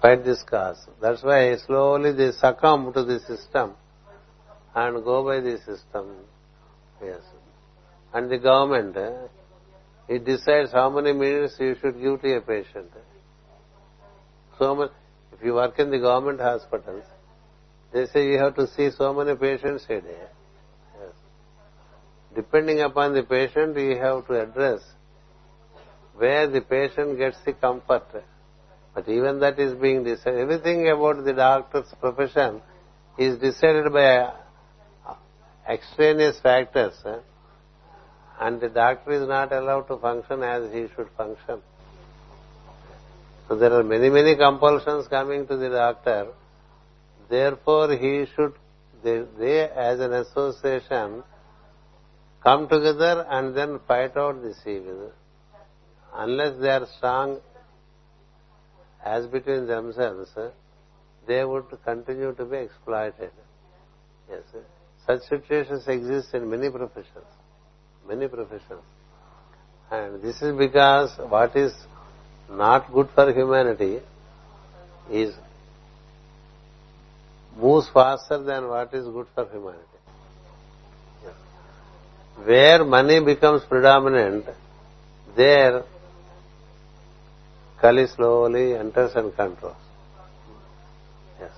Fight 0.00 0.24
this 0.24 0.42
cause. 0.42 0.78
That's 1.00 1.22
why 1.22 1.56
slowly 1.58 2.12
they 2.12 2.32
succumb 2.32 2.92
to 2.92 3.04
the 3.04 3.20
system 3.20 3.74
and 4.74 5.04
go 5.04 5.24
by 5.24 5.38
the 5.40 5.58
system. 5.58 6.16
Yes. 7.00 7.20
And 8.12 8.28
the 8.28 8.38
government, 8.38 8.96
eh, 8.96 9.28
it 10.08 10.24
decides 10.24 10.72
how 10.72 10.90
many 10.90 11.12
minutes 11.12 11.54
you 11.60 11.76
should 11.80 12.00
give 12.00 12.20
to 12.20 12.36
a 12.36 12.40
patient. 12.40 12.90
So 14.58 14.74
much. 14.74 14.90
If 15.32 15.44
you 15.44 15.54
work 15.54 15.78
in 15.78 15.90
the 15.90 15.98
government 15.98 16.40
hospitals, 16.40 17.04
they 17.92 18.06
say 18.06 18.26
you 18.26 18.38
have 18.38 18.56
to 18.56 18.66
see 18.66 18.90
so 18.90 19.14
many 19.14 19.36
patients 19.36 19.84
a 19.88 20.00
day. 20.00 20.26
Depending 22.34 22.80
upon 22.80 23.14
the 23.14 23.22
patient, 23.22 23.76
you 23.76 23.96
have 23.96 24.26
to 24.26 24.40
address 24.40 24.80
where 26.16 26.46
the 26.48 26.60
patient 26.60 27.18
gets 27.18 27.36
the 27.44 27.52
comfort. 27.52 28.04
But 28.94 29.08
even 29.08 29.40
that 29.40 29.58
is 29.58 29.74
being 29.74 30.04
decided. 30.04 30.40
Everything 30.40 30.88
about 30.88 31.24
the 31.24 31.32
doctor's 31.32 31.92
profession 32.00 32.60
is 33.18 33.38
decided 33.38 33.92
by 33.92 34.32
extraneous 35.68 36.38
factors. 36.40 36.94
eh, 37.04 37.18
And 38.40 38.60
the 38.60 38.68
doctor 38.68 39.12
is 39.12 39.28
not 39.28 39.52
allowed 39.52 39.88
to 39.88 39.98
function 39.98 40.42
as 40.42 40.72
he 40.72 40.86
should 40.94 41.08
function. 41.16 41.62
So 43.48 43.56
there 43.56 43.72
are 43.72 43.84
many, 43.84 44.08
many 44.08 44.36
compulsions 44.36 45.08
coming 45.08 45.46
to 45.46 45.56
the 45.56 45.68
doctor. 45.68 46.28
Therefore, 47.28 47.94
he 47.96 48.26
should, 48.34 48.54
they 49.02 49.68
as 49.74 50.00
an 50.00 50.12
association, 50.12 51.22
come 52.42 52.68
together 52.68 53.26
and 53.28 53.56
then 53.56 53.78
fight 53.86 54.16
out 54.16 54.42
this 54.42 54.58
evil. 54.66 55.12
Unless 56.14 56.60
they 56.60 56.68
are 56.68 56.86
strong 56.96 57.40
as 59.04 59.26
between 59.26 59.66
themselves, 59.66 60.30
eh, 60.36 60.48
they 61.26 61.44
would 61.44 61.64
continue 61.84 62.32
to 62.34 62.44
be 62.44 62.56
exploited. 62.58 63.30
Yes. 64.28 64.42
eh. 64.54 64.58
Such 65.06 65.22
situations 65.28 65.86
exist 65.88 66.34
in 66.34 66.48
many 66.48 66.70
professions. 66.70 67.26
Many 68.06 68.28
professions. 68.28 68.84
And 69.90 70.22
this 70.22 70.40
is 70.42 70.56
because 70.56 71.10
what 71.28 71.56
is 71.56 71.72
not 72.50 72.92
good 72.92 73.08
for 73.14 73.32
humanity 73.32 74.00
is 75.10 75.34
moves 77.56 77.88
faster 77.92 78.42
than 78.42 78.68
what 78.68 78.94
is 78.94 79.06
good 79.06 79.26
for 79.34 79.46
humanity. 79.50 79.91
Yes. 82.42 82.48
Where 82.48 82.84
money 82.84 83.20
becomes 83.20 83.62
predominant, 83.68 84.46
there 85.36 85.84
Kali 87.80 88.06
slowly 88.06 88.76
enters 88.76 89.12
and 89.16 89.34
controls. 89.34 89.74
Yes. 91.40 91.50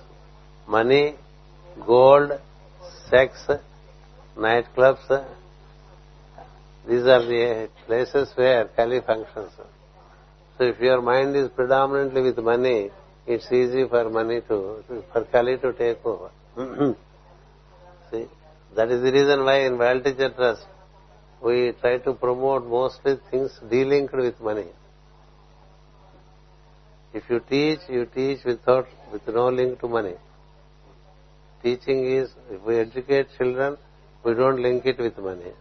Money, 0.67 1.15
gold, 1.85 2.31
sex, 3.09 3.47
nightclubs, 4.37 5.25
these 6.87 7.01
are 7.01 7.25
the 7.25 7.69
places 7.87 8.29
where 8.35 8.65
Kali 8.75 9.01
functions. 9.01 9.51
So 10.57 10.63
if 10.63 10.79
your 10.79 11.01
mind 11.01 11.35
is 11.35 11.49
predominantly 11.49 12.21
with 12.21 12.37
money, 12.37 12.91
it's 13.27 13.51
easy 13.51 13.87
for 13.87 14.09
money 14.09 14.41
to, 14.41 14.83
for 15.11 15.25
Kali 15.25 15.57
to 15.57 15.73
take 15.73 16.05
over. 16.05 16.29
See, 18.11 18.27
that 18.75 18.89
is 18.91 19.01
the 19.01 19.11
reason 19.11 19.43
why 19.43 19.65
in 19.65 19.77
World 19.77 20.03
Teacher 20.03 20.29
Trust, 20.29 20.65
we 21.41 21.73
try 21.81 21.97
to 21.99 22.13
promote 22.13 22.65
mostly 22.65 23.17
things 23.29 23.59
delinked 23.71 24.13
with 24.13 24.39
money. 24.39 24.67
If 27.13 27.23
you 27.29 27.39
teach, 27.49 27.79
you 27.87 28.05
teach 28.05 28.43
without, 28.43 28.87
with 29.11 29.27
no 29.27 29.49
link 29.49 29.79
to 29.79 29.87
money. 29.87 30.15
Teaching 31.63 32.05
is, 32.05 32.29
if 32.51 32.61
we 32.63 32.77
educate 32.77 33.27
children, 33.37 33.77
we 34.23 34.33
don't 34.33 34.61
link 34.61 34.85
it 34.85 34.99
with 34.99 35.17
money. 35.17 35.53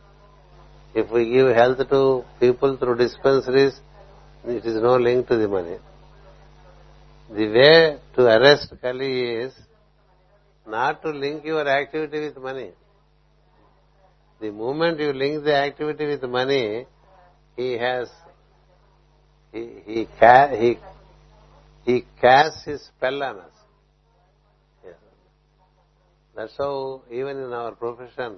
If 0.94 1.10
we 1.10 1.30
give 1.30 1.54
health 1.54 1.78
to 1.90 2.24
people 2.40 2.76
through 2.76 2.96
dispensaries, 2.96 3.74
it 4.46 4.64
is 4.64 4.82
no 4.82 4.96
link 4.96 5.28
to 5.28 5.36
the 5.36 5.48
money. 5.48 5.76
The 7.30 7.48
way 7.48 7.98
to 8.16 8.26
arrest 8.26 8.72
Kali 8.82 9.30
is 9.44 9.54
not 10.66 11.02
to 11.02 11.10
link 11.10 11.44
your 11.44 11.66
activity 11.66 12.20
with 12.20 12.36
money. 12.36 12.72
The 14.44 14.50
moment 14.52 15.00
you 15.00 15.14
link 15.14 15.42
the 15.42 15.54
activity 15.54 16.04
with 16.06 16.22
money, 16.24 16.84
he 17.56 17.78
has, 17.78 18.10
he, 19.50 19.62
he, 19.86 20.08
ca- 20.20 20.54
he, 20.54 20.76
he 21.86 22.04
casts 22.20 22.62
his 22.66 22.82
spell 22.82 23.22
on 23.22 23.38
us. 23.38 23.54
Yes. 24.84 24.96
That's 26.36 26.52
how 26.58 27.00
even 27.10 27.38
in 27.38 27.54
our 27.54 27.72
profession, 27.72 28.36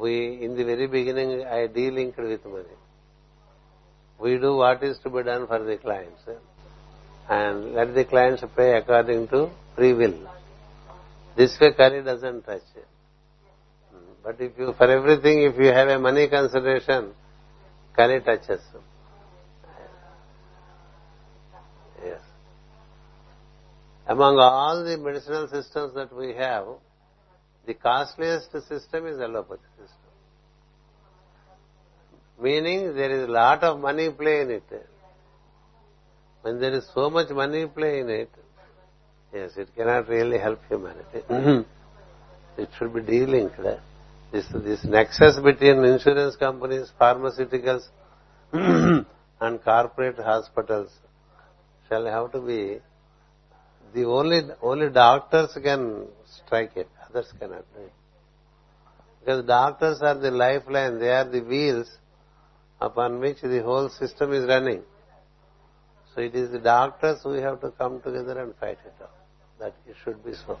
we, 0.00 0.38
in 0.40 0.56
the 0.56 0.62
very 0.62 0.86
beginning, 0.86 1.44
I 1.44 1.66
de-linked 1.66 2.18
with 2.18 2.44
money. 2.44 2.78
We 4.20 4.38
do 4.38 4.54
what 4.54 4.84
is 4.84 4.98
to 5.02 5.10
be 5.10 5.24
done 5.24 5.48
for 5.48 5.58
the 5.58 5.78
clients. 5.78 6.22
eh, 6.28 6.34
And 7.28 7.74
let 7.74 7.92
the 7.92 8.04
clients 8.04 8.44
pay 8.56 8.76
according 8.76 9.26
to 9.30 9.50
free 9.74 9.94
will. 9.94 10.30
This 11.36 11.58
way 11.60 11.72
Kali 11.72 12.02
doesn't 12.02 12.42
touch. 12.42 12.62
But 14.22 14.40
if 14.40 14.52
you, 14.58 14.74
for 14.76 14.90
everything, 14.90 15.42
if 15.42 15.56
you 15.58 15.66
have 15.66 15.88
a 15.88 15.98
money 15.98 16.28
consideration, 16.28 17.12
Kali 17.96 18.20
touches. 18.20 18.60
Yes. 22.04 22.20
Among 24.06 24.38
all 24.38 24.84
the 24.84 24.96
medicinal 24.98 25.48
systems 25.48 25.94
that 25.94 26.14
we 26.14 26.34
have, 26.34 26.66
the 27.66 27.74
costliest 27.74 28.52
system 28.52 29.06
is 29.06 29.18
allopathy 29.18 29.62
system. 29.76 29.98
Meaning 32.40 32.94
there 32.94 33.10
is 33.10 33.28
a 33.28 33.32
lot 33.32 33.62
of 33.64 33.80
money 33.80 34.10
play 34.10 34.42
in 34.42 34.50
it. 34.50 34.62
When 36.42 36.60
there 36.60 36.72
is 36.72 36.88
so 36.94 37.10
much 37.10 37.30
money 37.30 37.66
play 37.66 38.00
in 38.00 38.08
it, 38.08 38.30
yes, 39.34 39.50
it 39.56 39.68
cannot 39.76 40.08
really 40.08 40.38
help 40.38 40.60
humanity. 40.68 41.22
it 42.58 42.68
should 42.78 42.94
be 42.94 43.00
de-linked. 43.00 43.58
This, 44.30 44.44
this 44.52 44.84
nexus 44.84 45.38
between 45.38 45.84
insurance 45.84 46.36
companies, 46.36 46.92
pharmaceuticals, 47.00 47.88
and 48.52 49.64
corporate 49.64 50.18
hospitals 50.18 50.90
shall 51.88 52.04
have 52.04 52.32
to 52.32 52.40
be 52.40 52.80
the 53.94 54.04
only 54.04 54.42
only 54.62 54.90
doctors 54.90 55.56
can 55.62 56.06
strike 56.26 56.72
it, 56.76 56.88
others 57.08 57.32
cannot. 57.38 57.64
Because 59.20 59.44
doctors 59.46 60.00
are 60.02 60.14
the 60.14 60.30
lifeline, 60.30 60.98
they 60.98 61.10
are 61.10 61.24
the 61.24 61.40
wheels 61.40 61.88
upon 62.80 63.20
which 63.20 63.40
the 63.40 63.62
whole 63.62 63.88
system 63.88 64.32
is 64.32 64.46
running. 64.46 64.82
So 66.14 66.20
it 66.20 66.34
is 66.34 66.50
the 66.50 66.58
doctors 66.58 67.20
who 67.22 67.32
have 67.32 67.60
to 67.60 67.70
come 67.70 68.00
together 68.00 68.40
and 68.40 68.54
fight 68.56 68.78
it 68.84 68.94
out. 69.02 69.14
That 69.58 69.74
it 69.86 69.96
should 70.04 70.24
be 70.24 70.32
so. 70.34 70.58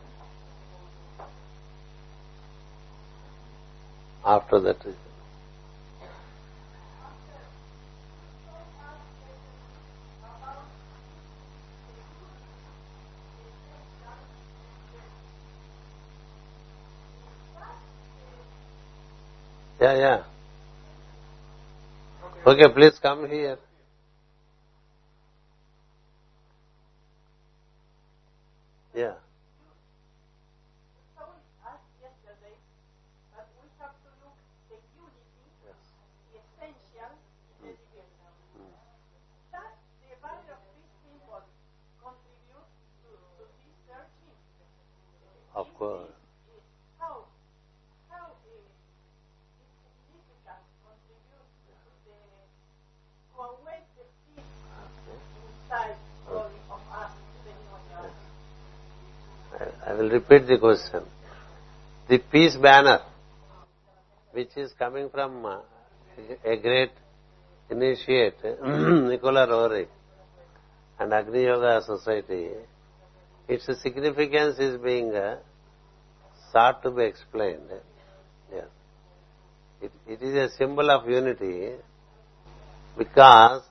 After 4.28 4.60
that, 4.60 4.78
yeah, 19.80 19.94
yeah. 19.98 20.22
Okay, 22.46 22.68
please 22.74 22.98
come 23.02 23.28
here. 23.28 23.58
Yeah. 28.94 29.14
So 31.16 31.22
we 31.28 31.40
asked 31.66 31.94
yesterday, 32.02 32.56
but 33.34 33.46
we 33.60 33.68
have 33.80 33.94
to 34.04 34.10
look 34.24 34.36
the 34.70 34.78
unity, 34.96 35.44
Yes. 35.66 35.80
the 36.32 36.38
essential, 36.40 37.12
in 37.62 37.68
the 37.68 37.72
division. 37.78 38.10
Does 39.52 39.74
the 40.02 40.12
value 40.22 40.52
of 40.56 40.62
this 40.74 40.88
symbol 41.04 41.42
contribute 42.02 42.68
to, 43.04 43.10
to 43.14 43.44
this 43.64 43.76
searching? 43.88 44.36
Of 45.54 45.68
course. 45.78 46.10
Is 46.54 46.64
how 46.98 47.26
how 48.10 48.26
uh, 48.26 48.42
this 48.44 48.66
significance 49.84 50.66
contributes 50.84 51.52
to 51.68 51.90
the 52.06 52.18
to 53.32 53.36
awake 53.40 53.88
the 53.98 54.06
seed 54.24 54.44
inside 55.40 55.96
all 56.28 56.50
of 56.70 56.82
us, 56.92 57.12
depending 57.34 57.68
on 57.72 57.82
your 57.90 58.10
I- 59.54 59.87
I 59.87 59.87
will 59.98 60.10
repeat 60.10 60.46
the 60.46 60.58
question. 60.58 61.02
The 62.08 62.18
peace 62.18 62.56
banner, 62.56 63.00
which 64.32 64.56
is 64.56 64.72
coming 64.78 65.10
from 65.10 65.44
uh, 65.44 65.58
a 66.44 66.56
great 66.56 66.92
initiate, 67.68 68.36
Nicola 68.44 69.46
Roerich, 69.46 69.88
and 71.00 71.12
Agni 71.12 71.42
Yoga 71.44 71.82
Society, 71.84 72.50
its 73.48 73.66
significance 73.82 74.58
is 74.58 74.80
being 74.80 75.14
uh, 75.14 75.36
sought 76.52 76.82
to 76.82 76.90
be 76.90 77.04
explained. 77.04 77.68
Yes. 78.52 78.66
It, 79.82 79.92
it 80.06 80.22
is 80.22 80.34
a 80.34 80.56
symbol 80.56 80.90
of 80.90 81.08
unity 81.08 81.72
because, 82.96 83.62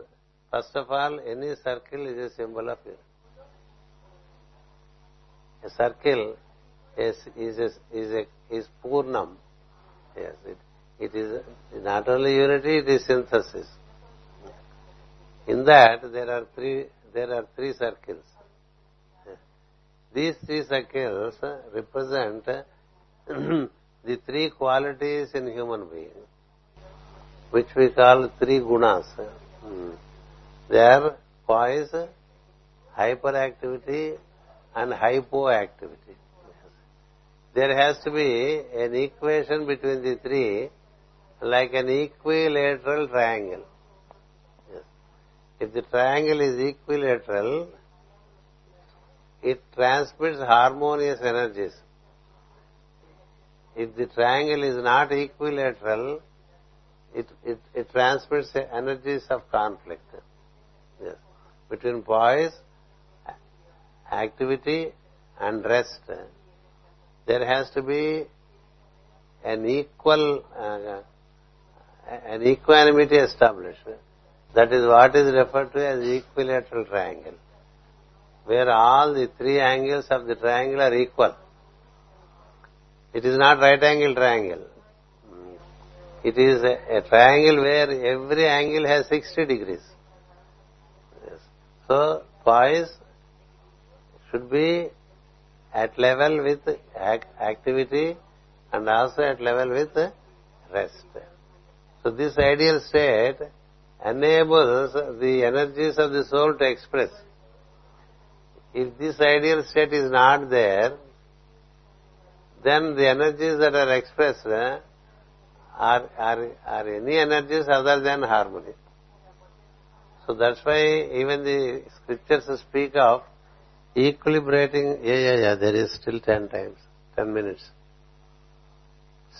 first 0.51 0.75
of 0.75 0.89
all, 0.89 1.19
any 1.19 1.55
circle 1.63 2.05
is 2.07 2.31
a 2.31 2.35
symbol 2.35 2.69
of 2.69 2.77
unity. 2.85 3.06
A 5.63 5.69
circle 5.69 6.35
is 6.97 7.15
is 7.35 7.57
a, 7.57 7.69
is 7.93 8.11
a, 8.11 8.55
is 8.55 8.67
purnam. 8.83 9.35
Yes, 10.15 10.35
it, 10.45 10.57
it 10.99 11.15
is 11.15 11.41
not 11.83 12.07
only 12.07 12.35
unity; 12.35 12.77
it 12.79 12.89
is 12.89 13.05
synthesis. 13.05 13.67
In 15.47 15.63
that 15.65 16.11
there 16.11 16.29
are 16.29 16.45
three 16.55 16.85
there 17.13 17.33
are 17.33 17.45
three 17.55 17.73
circles. 17.73 18.23
These 20.13 20.35
three 20.45 20.63
circles 20.63 21.35
represent 21.73 22.45
the 23.27 24.15
three 24.25 24.49
qualities 24.49 25.29
in 25.33 25.47
human 25.51 25.87
being, 25.89 26.21
which 27.51 27.67
we 27.75 27.89
call 27.89 28.29
three 28.39 28.59
gunas. 28.59 29.05
Hmm. 29.61 29.91
They 30.69 30.79
are 30.79 31.15
poise, 31.45 31.93
hyperactivity, 32.97 34.17
and 34.77 34.91
hypoactivity. 34.91 36.15
There 37.55 37.75
has 37.75 37.97
to 38.03 38.11
be 38.11 38.61
an 38.83 38.93
equation 38.93 39.65
between 39.65 40.03
the 40.03 40.19
three, 40.21 40.69
like 41.41 41.73
an 41.73 41.89
equilateral 41.89 43.07
triangle. 43.07 43.65
Yes. 44.71 44.83
If 45.59 45.73
the 45.73 45.81
triangle 45.81 46.41
is 46.41 46.59
equilateral, 46.59 47.69
it 49.41 49.63
transmits 49.73 50.37
harmonious 50.37 51.19
energies. 51.21 51.75
If 53.75 53.95
the 53.95 54.05
triangle 54.05 54.63
is 54.63 54.77
not 54.83 55.11
equilateral, 55.11 56.21
it, 57.15 57.27
it, 57.43 57.59
it 57.73 57.91
transmits 57.91 58.55
energies 58.55 59.25
of 59.31 59.49
conflict. 59.51 60.05
Yes. 61.03 61.15
Between 61.67 62.03
poise, 62.03 62.53
activity 64.11 64.91
and 65.39 65.63
rest, 65.63 65.99
there 67.25 67.45
has 67.45 67.69
to 67.71 67.81
be 67.81 68.25
an 69.43 69.65
equal, 69.67 70.43
uh, 70.57 71.01
an 72.25 72.43
equanimity 72.43 73.17
established. 73.17 73.79
That 74.55 74.71
is 74.73 74.85
what 74.85 75.15
is 75.15 75.33
referred 75.33 75.73
to 75.73 75.85
as 75.85 76.07
equilateral 76.07 76.85
triangle, 76.85 77.35
where 78.45 78.69
all 78.69 79.13
the 79.13 79.29
three 79.37 79.59
angles 79.59 80.05
of 80.09 80.25
the 80.25 80.35
triangle 80.35 80.81
are 80.81 80.93
equal. 80.93 81.35
It 83.13 83.25
is 83.25 83.37
not 83.37 83.59
right 83.59 83.81
angle 83.81 84.15
triangle. 84.15 84.65
It 86.23 86.37
is 86.37 86.61
a, 86.63 86.97
a 86.97 87.01
triangle 87.07 87.61
where 87.61 87.89
every 87.89 88.47
angle 88.47 88.85
has 88.87 89.07
60 89.07 89.45
degrees. 89.45 89.81
Yes. 91.23 91.39
So, 91.87 92.23
poise 92.43 92.91
should 94.29 94.49
be 94.49 94.89
at 95.73 95.97
level 95.97 96.43
with 96.43 96.59
activity 97.39 98.17
and 98.73 98.89
also 98.89 99.21
at 99.21 99.41
level 99.41 99.69
with 99.69 99.95
rest. 100.73 101.05
So 102.03 102.11
this 102.11 102.37
ideal 102.37 102.81
state 102.81 103.37
enables 104.05 104.93
the 104.93 105.43
energies 105.45 105.97
of 105.97 106.11
the 106.11 106.23
soul 106.25 106.55
to 106.57 106.65
express. 106.65 107.11
If 108.73 108.97
this 108.97 109.19
ideal 109.19 109.63
state 109.63 109.93
is 109.93 110.11
not 110.11 110.49
there, 110.49 110.97
then 112.63 112.95
the 112.95 113.07
energies 113.07 113.59
that 113.59 113.75
are 113.75 113.95
expressed 113.95 114.45
uh, 114.45 114.79
are, 115.77 116.09
are, 116.17 116.49
are 116.65 116.95
any 116.95 117.17
energies 117.17 117.65
other 117.69 118.01
than 118.01 118.23
harmony. 118.23 118.73
So 120.25 120.33
that's 120.33 120.59
why 120.63 120.79
even 121.21 121.43
the 121.43 121.83
scriptures 122.03 122.59
speak 122.59 122.95
of 122.95 123.23
equilibrating, 123.95 124.99
yeah, 125.03 125.15
yeah, 125.15 125.35
yeah, 125.35 125.55
there 125.55 125.75
is 125.75 125.93
still 125.93 126.19
10 126.19 126.49
times, 126.49 126.77
10 127.15 127.33
minutes. 127.33 127.63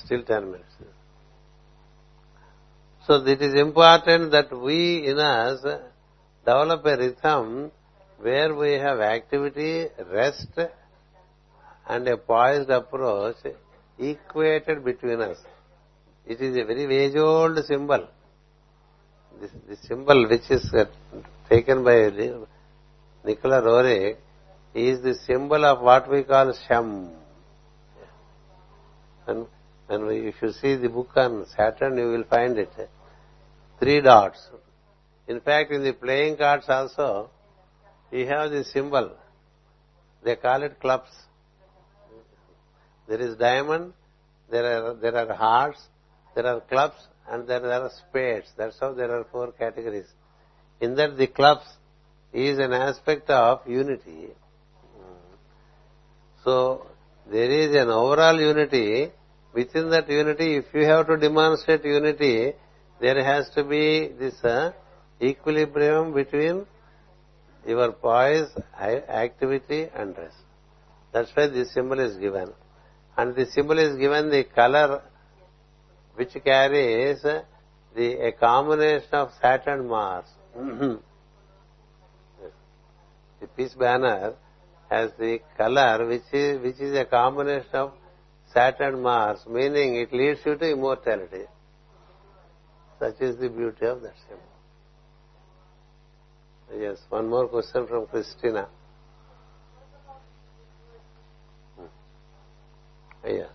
Still 0.06 0.24
10 0.24 0.52
minutes. 0.52 0.74
So 3.06 3.26
it 3.26 3.41
is 3.41 3.54
important 3.54 4.32
that 4.32 4.52
we 4.52 5.08
in 5.08 5.18
us 5.18 5.62
develop 6.45 6.86
a 6.86 6.98
rhythm 6.98 7.72
where 8.20 8.54
we 8.54 8.74
have 8.74 9.00
activity, 9.00 9.88
rest 10.12 10.48
and 11.88 12.08
a 12.08 12.18
poised 12.18 12.70
approach 12.70 13.38
equated 13.98 14.84
between 14.84 15.22
us. 15.22 15.38
It 16.26 16.41
is 16.41 16.58
a 16.58 16.66
very 16.66 16.93
age-old 16.93 17.64
symbol. 17.66 18.08
This, 19.39 19.52
this 19.70 19.80
symbol 19.88 20.28
which 20.28 20.50
is 20.50 20.70
uh, 20.74 20.86
taken 21.50 21.84
by 21.84 22.10
Nicola 23.24 23.62
Roerich 23.62 24.18
is 24.78 25.01
the 25.01 25.15
symbol 25.15 25.65
of 25.65 25.82
what 25.82 26.09
we 26.09 26.23
call 26.23 26.53
Sham. 26.67 27.11
We, 29.28 30.28
if 30.28 30.36
you 30.41 30.51
see 30.51 30.75
the 30.75 30.89
book 30.89 31.09
on 31.15 31.45
Saturn, 31.55 31.97
you 31.97 32.09
will 32.09 32.23
find 32.25 32.57
it. 32.57 32.69
Three 33.80 34.01
dots. 34.01 34.39
In 35.28 35.41
fact, 35.41 35.71
in 35.71 35.84
the 35.84 35.93
playing 35.93 36.38
cards 36.38 36.65
also, 36.67 37.30
you 38.11 38.28
have 38.28 38.51
the 38.51 38.63
symbol. 38.63 39.11
They 40.23 40.36
call 40.36 40.63
it 40.63 40.80
clubs. 40.80 41.09
There 43.07 43.19
is 43.19 43.38
diamond, 43.38 43.93
there 44.49 44.65
are, 44.65 44.93
there 44.95 45.15
are 45.15 45.34
hearts, 45.34 45.82
there 46.36 46.45
are 46.45 46.61
clubs, 46.61 46.97
and 47.30 47.47
there 47.47 47.65
are 47.65 47.89
spades. 47.89 48.47
That's 48.57 48.80
how 48.80 48.93
there 48.93 49.11
are 49.11 49.25
four 49.32 49.51
categories. 49.53 50.07
In 50.82 50.95
that 50.95 51.17
the 51.17 51.28
clubs 51.28 51.65
is 52.34 52.59
an 52.59 52.73
aspect 52.73 53.30
of 53.30 53.67
unity. 53.67 54.30
So, 56.48 56.86
there 57.30 57.52
is 57.52 57.76
an 57.76 57.89
overall 57.89 58.39
unity. 58.39 59.12
Within 59.54 59.89
that 59.89 60.10
unity, 60.10 60.56
if 60.56 60.74
you 60.74 60.86
have 60.86 61.08
to 61.08 61.18
demonstrate 61.18 61.84
unity, 61.84 62.54
there 63.02 63.22
has 63.22 63.50
to 63.56 63.66
be 63.66 64.08
this 64.18 64.41
uh, 64.45 64.72
equilibrium 65.22 66.14
between 66.14 66.66
your 67.68 67.91
poise, 67.91 68.48
activity 68.80 69.89
and 69.93 70.18
rest. 70.18 70.38
That's 71.12 71.30
why 71.36 71.48
this 71.48 71.74
symbol 71.74 72.00
is 72.00 72.16
given. 72.16 72.54
And 73.18 73.36
the 73.36 73.45
symbol 73.48 73.78
is 73.78 73.98
given 73.98 74.30
the 74.30 74.45
color 74.45 75.02
which 76.16 76.34
carries 76.45 77.24
the 77.24 78.08
a 78.28 78.32
combination 78.32 79.12
of 79.12 79.32
Saturn 79.41 79.86
Mars. 79.89 80.28
the 80.56 81.02
peace 83.58 83.74
banner 83.74 84.36
has 84.90 85.12
the 85.20 85.40
color 85.58 86.08
which 86.08 86.34
is 86.34 86.62
which 86.62 86.80
is 86.80 86.98
a 86.98 87.06
combination 87.06 87.74
of 87.74 87.94
Saturn 88.54 89.02
Mars, 89.02 89.40
meaning 89.48 89.96
it 89.96 90.14
leads 90.14 90.40
you 90.46 90.56
to 90.56 90.72
immortality. 90.72 91.46
Such 93.00 93.22
is 93.22 93.38
the 93.38 93.50
beauty 93.50 93.86
of 93.86 94.02
that 94.02 94.14
symbol. 94.28 94.44
Yes, 96.82 96.98
one 97.10 97.30
more 97.30 97.48
question 97.48 97.88
from 97.88 98.08
Christina. 98.08 98.68
Hmm. 101.78 101.86
Yeah. 103.26 103.48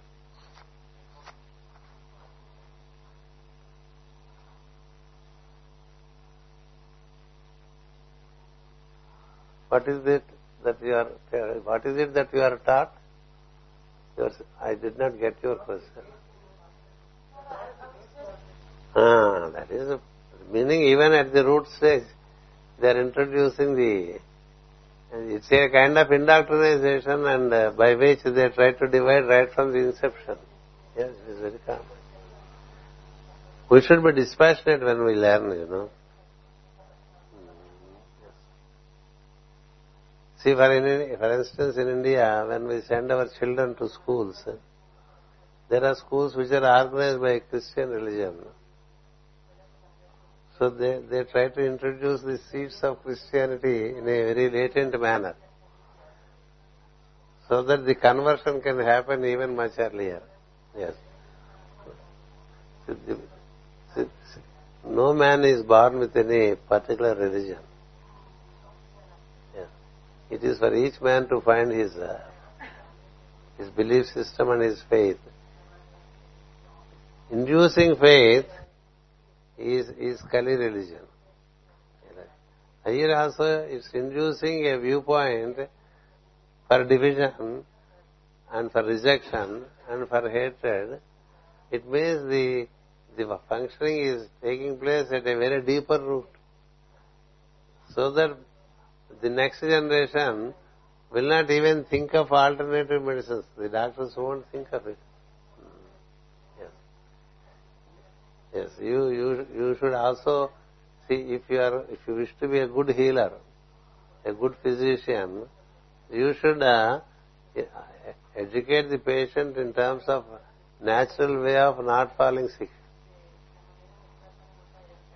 What 9.68 9.88
is 9.88 10.06
it 10.06 10.24
that 10.64 10.76
you 10.82 10.94
are, 10.94 11.08
what 11.64 11.84
is 11.86 11.96
it 11.96 12.14
that 12.14 12.32
you 12.32 12.42
are 12.42 12.56
taught? 12.58 12.94
I 14.60 14.74
did 14.74 14.98
not 14.98 15.18
get 15.18 15.36
your 15.42 15.56
question. 15.56 16.02
Ah, 18.94 19.50
that 19.54 19.70
is 19.70 19.88
the 19.88 20.00
meaning 20.52 20.82
even 20.82 21.12
at 21.12 21.32
the 21.32 21.44
root 21.44 21.66
stage, 21.76 22.04
they 22.80 22.90
are 22.90 23.00
introducing 23.00 23.74
the, 23.74 24.18
it's 25.12 25.50
a 25.50 25.68
kind 25.70 25.96
of 25.96 26.12
indoctrination 26.12 27.26
and 27.26 27.52
uh, 27.52 27.70
by 27.70 27.94
which 27.94 28.22
they 28.24 28.48
try 28.50 28.72
to 28.72 28.88
divide 28.88 29.26
right 29.26 29.50
from 29.52 29.72
the 29.72 29.78
inception. 29.78 30.36
Yes, 30.96 31.10
it 31.26 31.30
is 31.30 31.40
very 31.40 31.58
common. 31.66 31.82
We 33.70 33.80
should 33.80 34.04
be 34.04 34.12
dispassionate 34.12 34.82
when 34.82 35.04
we 35.04 35.14
learn, 35.14 35.58
you 35.58 35.66
know. 35.66 35.90
See, 40.42 40.54
for, 40.54 40.72
in, 40.74 41.16
for 41.18 41.38
instance, 41.38 41.76
in 41.76 41.88
India, 41.88 42.44
when 42.48 42.66
we 42.66 42.80
send 42.88 43.12
our 43.12 43.28
children 43.38 43.76
to 43.76 43.88
schools, 43.88 44.42
there 45.70 45.84
are 45.84 45.94
schools 45.94 46.34
which 46.34 46.50
are 46.50 46.84
organized 46.84 47.20
by 47.20 47.38
Christian 47.38 47.90
religion. 47.90 48.34
So 50.58 50.70
they, 50.70 51.00
they 51.10 51.24
try 51.24 51.48
to 51.48 51.64
introduce 51.64 52.22
the 52.22 52.38
seeds 52.50 52.78
of 52.82 53.02
Christianity 53.04 53.90
in 53.90 54.00
a 54.00 54.34
very 54.34 54.50
latent 54.50 55.00
manner. 55.00 55.36
So 57.48 57.62
that 57.62 57.84
the 57.84 57.94
conversion 57.94 58.60
can 58.62 58.80
happen 58.80 59.24
even 59.24 59.54
much 59.54 59.72
earlier. 59.78 60.22
Yes. 60.76 60.94
No 64.84 65.14
man 65.14 65.44
is 65.44 65.62
born 65.62 66.00
with 66.00 66.16
any 66.16 66.56
particular 66.56 67.14
religion. 67.14 67.58
It 70.32 70.42
is 70.44 70.58
for 70.58 70.74
each 70.74 70.98
man 71.02 71.28
to 71.28 71.42
find 71.42 71.70
his 71.70 71.92
uh, 71.92 72.18
his 73.58 73.68
belief 73.68 74.06
system 74.06 74.48
and 74.48 74.62
his 74.62 74.82
faith. 74.88 75.18
Inducing 77.30 77.96
faith 77.96 78.46
is 79.58 79.90
is 79.90 80.22
Kali 80.30 80.54
religion. 80.54 81.04
Here 82.86 83.14
also 83.14 83.66
it's 83.68 83.90
inducing 83.92 84.66
a 84.68 84.78
viewpoint 84.80 85.58
for 86.66 86.84
division 86.84 87.66
and 88.50 88.72
for 88.72 88.82
rejection 88.84 89.66
and 89.90 90.08
for 90.08 90.30
hatred. 90.30 90.98
It 91.70 91.86
means 91.86 92.22
the 92.30 92.68
the 93.18 93.38
functioning 93.50 93.98
is 94.14 94.28
taking 94.42 94.78
place 94.78 95.08
at 95.12 95.26
a 95.26 95.36
very 95.44 95.60
deeper 95.60 96.00
root. 96.00 96.30
So 97.94 98.10
that 98.12 98.38
the 99.20 99.28
next 99.28 99.60
generation 99.60 100.54
will 101.10 101.28
not 101.28 101.50
even 101.50 101.84
think 101.84 102.14
of 102.14 102.32
alternative 102.32 103.02
medicines. 103.02 103.44
The 103.56 103.68
doctors 103.68 104.14
won't 104.16 104.46
think 104.50 104.68
of 104.72 104.86
it. 104.86 104.98
Yes. 106.58 106.70
Yes. 108.54 108.70
You 108.80 109.10
you 109.10 109.46
you 109.54 109.76
should 109.78 109.92
also 109.94 110.50
see 111.08 111.14
if 111.14 111.42
you 111.48 111.60
are 111.60 111.84
if 111.90 111.98
you 112.06 112.14
wish 112.14 112.30
to 112.40 112.48
be 112.48 112.60
a 112.60 112.66
good 112.66 112.90
healer, 112.90 113.32
a 114.24 114.32
good 114.32 114.54
physician, 114.62 115.46
you 116.10 116.34
should 116.40 116.62
uh, 116.62 117.00
educate 118.36 118.88
the 118.88 118.98
patient 118.98 119.56
in 119.56 119.72
terms 119.72 120.04
of 120.06 120.24
natural 120.80 121.42
way 121.42 121.56
of 121.56 121.84
not 121.84 122.16
falling 122.16 122.48
sick. 122.58 122.70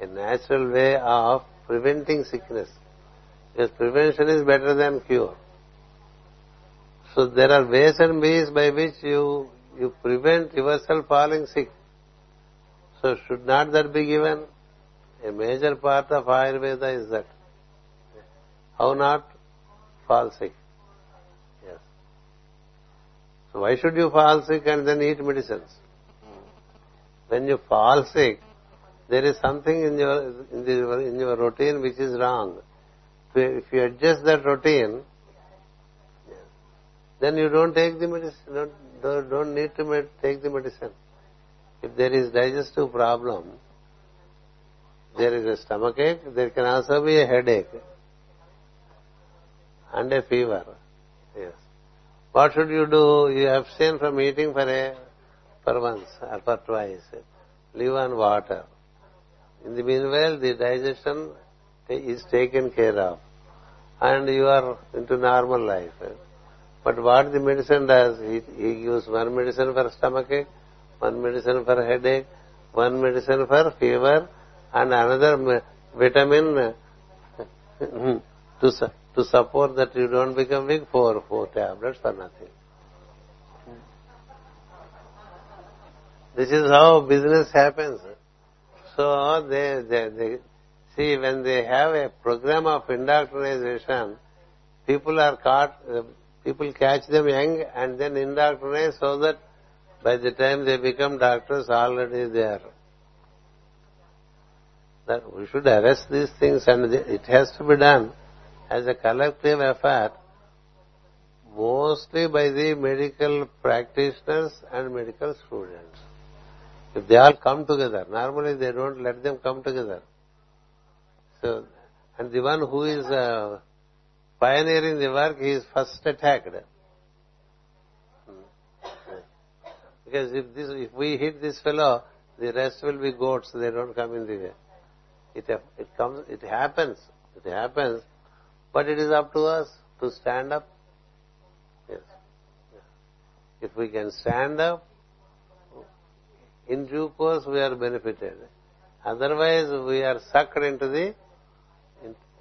A 0.01 0.07
natural 0.07 0.71
way 0.71 0.97
Yes, 3.59 3.71
prevention 3.77 4.29
is 4.29 4.45
better 4.45 4.75
than 4.75 5.01
cure. 5.01 5.35
So 7.15 7.27
there 7.27 7.51
are 7.51 7.67
ways 7.67 7.95
and 7.99 8.21
means 8.21 8.51
by 8.51 8.69
which 8.71 8.97
you 9.03 9.49
you 9.79 9.95
prevent 10.03 10.53
yourself 10.53 11.07
falling 11.07 11.47
sick. 11.47 11.71
So 13.01 13.17
should 13.27 13.47
not 13.47 13.73
that 13.73 13.95
be 13.95 14.05
given? 14.05 14.45
A 15.27 15.33
major 15.33 15.75
part 15.77 16.11
of 16.11 16.27
Ayurveda 16.27 17.03
is 17.03 17.11
that. 17.11 17.27
How 18.79 18.93
not 18.93 19.27
fall 20.07 20.31
sick? 20.39 20.53
Yes. 21.65 21.79
So 23.53 23.61
why 23.61 23.77
should 23.77 23.97
you 23.97 24.11
fall 24.11 24.43
sick 24.47 24.65
and 24.67 24.87
then 24.87 25.01
eat 25.01 25.25
medicines? 25.25 25.71
When 27.29 27.49
you 27.49 27.59
fall 27.69 28.05
sick, 28.13 28.41
there 29.09 29.25
is 29.25 29.37
something 29.41 29.83
in 29.83 29.99
your 29.99 30.29
in, 30.53 30.65
the, 30.67 30.99
in 31.07 31.19
your 31.19 31.37
routine 31.37 31.81
which 31.81 31.99
is 31.99 32.19
wrong 32.19 32.59
if 33.37 33.65
you 33.73 33.83
adjust 33.83 34.25
that 34.25 34.45
routine, 34.45 35.03
then 37.21 37.37
you 37.37 37.49
don't 37.49 37.75
take 37.75 37.99
the 37.99 38.09
medicine, 38.09 38.71
don't, 39.03 39.31
don't 39.31 39.55
need 39.55 39.75
to 39.77 40.07
take 40.23 40.43
the 40.43 40.51
medicine. 40.51 40.91
If 41.83 41.97
there 41.97 42.13
is 42.13 42.33
digestive 42.33 42.93
problem, 42.93 43.45
there 45.17 45.35
is 45.35 45.45
a 45.59 45.63
stomach 45.63 45.99
ache, 45.99 46.21
there 46.35 46.51
can 46.51 46.65
also 46.65 47.05
be 47.05 47.21
a 47.21 47.27
headache 47.27 47.69
and 49.95 50.13
a 50.13 50.23
fever. 50.23 50.65
Yes. 51.39 51.53
What 52.33 52.53
should 52.53 52.69
you 52.69 52.87
do? 52.87 53.33
You 53.35 53.49
abstain 53.49 53.99
from 53.99 54.21
eating 54.21 54.53
for 54.53 54.69
a 54.69 54.97
for 55.65 55.81
once 55.81 56.09
or 56.21 56.41
for 56.45 56.59
twice. 56.59 57.01
Live 57.75 57.95
on 57.95 58.17
water. 58.17 58.65
In 59.65 59.75
the 59.75 59.83
meanwhile, 59.83 60.39
the 60.39 60.55
digestion 60.55 61.31
is 61.89 62.23
taken 62.31 62.71
care 62.71 62.99
of 62.99 63.19
and 64.01 64.29
you 64.29 64.47
are 64.47 64.79
into 64.95 65.17
normal 65.17 65.65
life. 65.65 65.93
But 66.85 67.03
what 67.03 67.33
the 67.33 67.41
medicine 67.41 67.87
does, 67.87 68.19
he, 68.21 68.41
he 68.57 68.83
gives 68.83 69.07
one 69.09 69.35
medicine 69.35 69.73
for 69.75 69.91
stomachache, 69.91 70.47
one 70.99 71.23
medicine 71.23 71.65
for 71.65 71.85
headache, 71.85 72.27
one 72.73 73.01
medicine 73.03 73.47
for 73.47 73.75
fever, 73.81 74.29
and 74.73 74.93
another 74.93 75.63
vitamin 75.97 76.75
hmm, 77.79 78.17
to 78.61 78.93
to 79.15 79.25
support 79.25 79.77
that 79.77 79.97
you 79.97 80.09
don't 80.09 80.35
become 80.35 80.67
weak. 80.67 80.83
Four 80.93 81.25
four 81.29 81.47
tablets 81.49 81.99
for 82.01 82.13
nothing. 82.13 82.49
This 86.37 86.51
is 86.51 86.69
how 86.71 87.01
business 87.01 87.51
happens. 87.51 87.99
So 88.95 89.47
they, 89.49 89.83
they, 89.89 90.09
they 90.11 90.39
See, 90.97 91.17
when 91.17 91.43
they 91.43 91.65
have 91.65 91.95
a 91.95 92.09
program 92.23 92.67
of 92.67 92.89
indoctrination, 92.89 94.17
people 94.87 95.21
are 95.21 95.37
caught, 95.37 95.77
uh, 95.91 96.03
people 96.45 96.73
catch 96.73 97.07
them 97.09 97.29
young 97.29 97.65
and 97.75 97.99
then 97.99 98.17
indoctrinate 98.17 98.95
so 98.99 99.19
that 99.19 99.39
By 100.07 100.17
the 100.19 100.31
time 100.31 100.65
they 100.65 100.77
become 100.77 101.19
doctors, 101.19 101.69
already 101.69 102.31
they 102.31 102.43
are. 102.43 102.61
That 105.09 105.35
we 105.37 105.47
should 105.49 105.67
arrest 105.67 106.07
these 106.11 106.31
things 106.39 106.63
and 106.69 106.93
it 106.95 107.23
has 107.23 107.51
to 107.59 107.65
be 107.65 107.77
done 107.77 108.13
as 108.71 108.87
a 108.87 108.95
collective 108.95 109.61
effort 109.61 110.13
mostly 111.57 112.29
by 112.29 112.51
the 112.51 112.75
medical 112.75 113.49
practitioners 113.63 114.53
and 114.73 114.95
medical 114.95 115.35
students. 115.47 115.99
If 116.95 117.09
they 117.09 117.17
all 117.17 117.35
come 117.35 117.67
together, 117.67 118.07
normally 118.09 118.55
they 118.55 118.71
don't 118.71 119.03
let 119.03 119.25
them 119.25 119.39
come 119.43 119.65
together. 119.65 120.03
And 122.19 122.33
the 122.33 122.41
one 122.41 122.61
who 122.61 122.85
is 122.85 123.07
pioneering 124.41 124.99
the 124.99 125.09
work, 125.09 125.39
he 125.41 125.53
is 125.53 125.65
first 125.75 126.01
attacked. 126.05 126.49
Because 130.05 130.31
if 130.33 130.93
we 130.93 131.17
hit 131.17 131.41
this 131.41 131.61
fellow, 131.61 132.05
the 132.39 132.53
rest 132.53 132.83
will 132.83 132.99
be 132.99 133.13
goats. 133.13 133.51
They 133.53 133.71
don't 133.71 133.95
come 133.95 134.15
in 134.15 134.27
the 134.27 134.37
way. 134.37 134.53
It 135.35 135.45
it 135.79 135.89
comes. 135.97 136.25
It 136.29 136.43
happens. 136.43 136.99
It 137.37 137.51
happens. 137.51 138.03
But 138.73 138.89
it 138.89 138.99
is 138.99 139.11
up 139.11 139.33
to 139.33 139.41
us 139.41 139.69
to 140.01 140.11
stand 140.11 140.53
up. 140.53 140.69
Yes. 141.89 142.01
If 143.61 143.77
we 143.77 143.89
can 143.89 144.11
stand 144.11 144.61
up, 144.61 144.87
in 146.69 146.87
due 146.87 147.13
course 147.17 147.45
we 147.47 147.61
are 147.61 147.75
benefited. 147.75 148.35
Otherwise, 149.05 149.69
we 149.87 150.03
are 150.03 150.21
sucked 150.33 150.59
into 150.59 150.89
the 150.89 151.15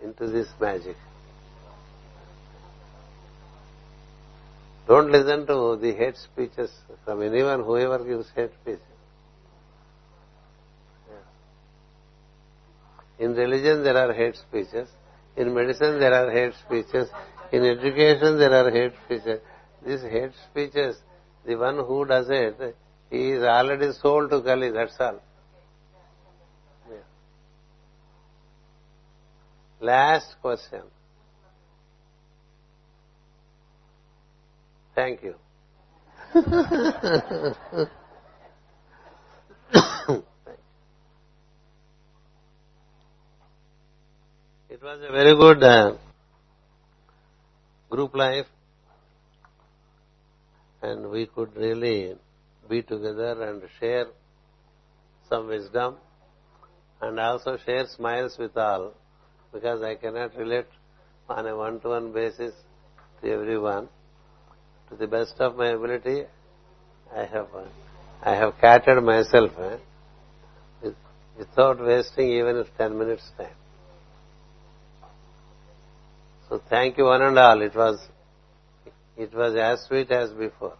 into 0.03 0.27
this 0.27 0.47
magic. 0.59 0.95
Don't 4.87 5.11
listen 5.11 5.47
to 5.47 5.77
the 5.81 5.93
hate 5.93 6.15
speeches 6.17 6.71
from 7.03 7.23
anyone, 7.23 7.63
whoever 7.63 8.03
gives 8.03 8.29
hate 8.35 8.51
speeches. 8.61 8.81
In 13.17 13.33
religion 13.33 13.83
there 13.83 13.97
are 13.97 14.13
hate 14.13 14.35
speeches. 14.35 14.89
In 15.37 15.53
medicine 15.53 15.99
there 15.99 16.13
are 16.13 16.31
hate 16.31 16.53
speeches. 16.65 17.09
In 17.51 17.63
education 17.65 18.37
there 18.37 18.53
are 18.53 18.69
hate 18.69 18.93
speeches. 19.05 19.39
These 19.85 20.01
hate 20.01 20.31
speeches, 20.49 20.97
the 21.45 21.55
one 21.55 21.77
who 21.77 22.05
does 22.05 22.27
it, 22.29 22.75
he 23.09 23.31
is 23.31 23.43
already 23.43 23.91
sold 23.93 24.29
to 24.31 24.41
Kali, 24.41 24.71
that's 24.71 24.95
all. 24.99 25.19
Last 29.85 30.35
question. 30.41 30.81
Thank 34.95 35.21
you. 35.21 35.35
it 36.35 36.41
was 44.81 44.99
a 45.07 45.11
very 45.11 45.35
good 45.35 45.61
uh, 45.61 45.93
group 47.91 48.15
life 48.15 48.47
and 50.81 51.11
we 51.11 51.27
could 51.27 51.55
really 51.55 52.15
be 52.67 52.81
together 52.81 53.43
and 53.43 53.61
share 53.79 54.07
some 55.29 55.47
wisdom 55.47 55.97
and 57.03 57.19
also 57.19 57.57
share 57.63 57.85
smiles 57.85 58.35
with 58.39 58.57
all 58.57 58.95
because 59.55 59.81
I 59.81 59.95
cannot 59.95 60.35
relate 60.35 60.65
on 61.29 61.47
a 61.47 61.55
one-to-one 61.55 62.11
basis 62.11 62.53
to 63.21 63.31
everyone 63.31 63.87
to 64.89 64.97
the 64.97 65.07
best 65.07 65.35
of 65.39 65.55
my 65.55 65.69
ability, 65.69 66.23
I 67.15 67.23
have 67.23 67.47
I 68.21 68.35
have 68.35 68.53
catered 68.59 69.01
myself 69.01 69.51
eh, 69.59 70.89
without 71.37 71.79
wasting 71.79 72.31
even 72.31 72.65
ten 72.77 72.97
minutes 72.99 73.31
time. 73.37 73.55
So 76.49 76.61
thank 76.69 76.97
you 76.97 77.05
one 77.05 77.21
and 77.21 77.39
all. 77.39 77.61
It 77.61 77.75
was 77.75 77.97
it 79.15 79.33
was 79.33 79.55
as 79.55 79.87
sweet 79.87 80.11
as 80.11 80.31
before. 80.31 80.75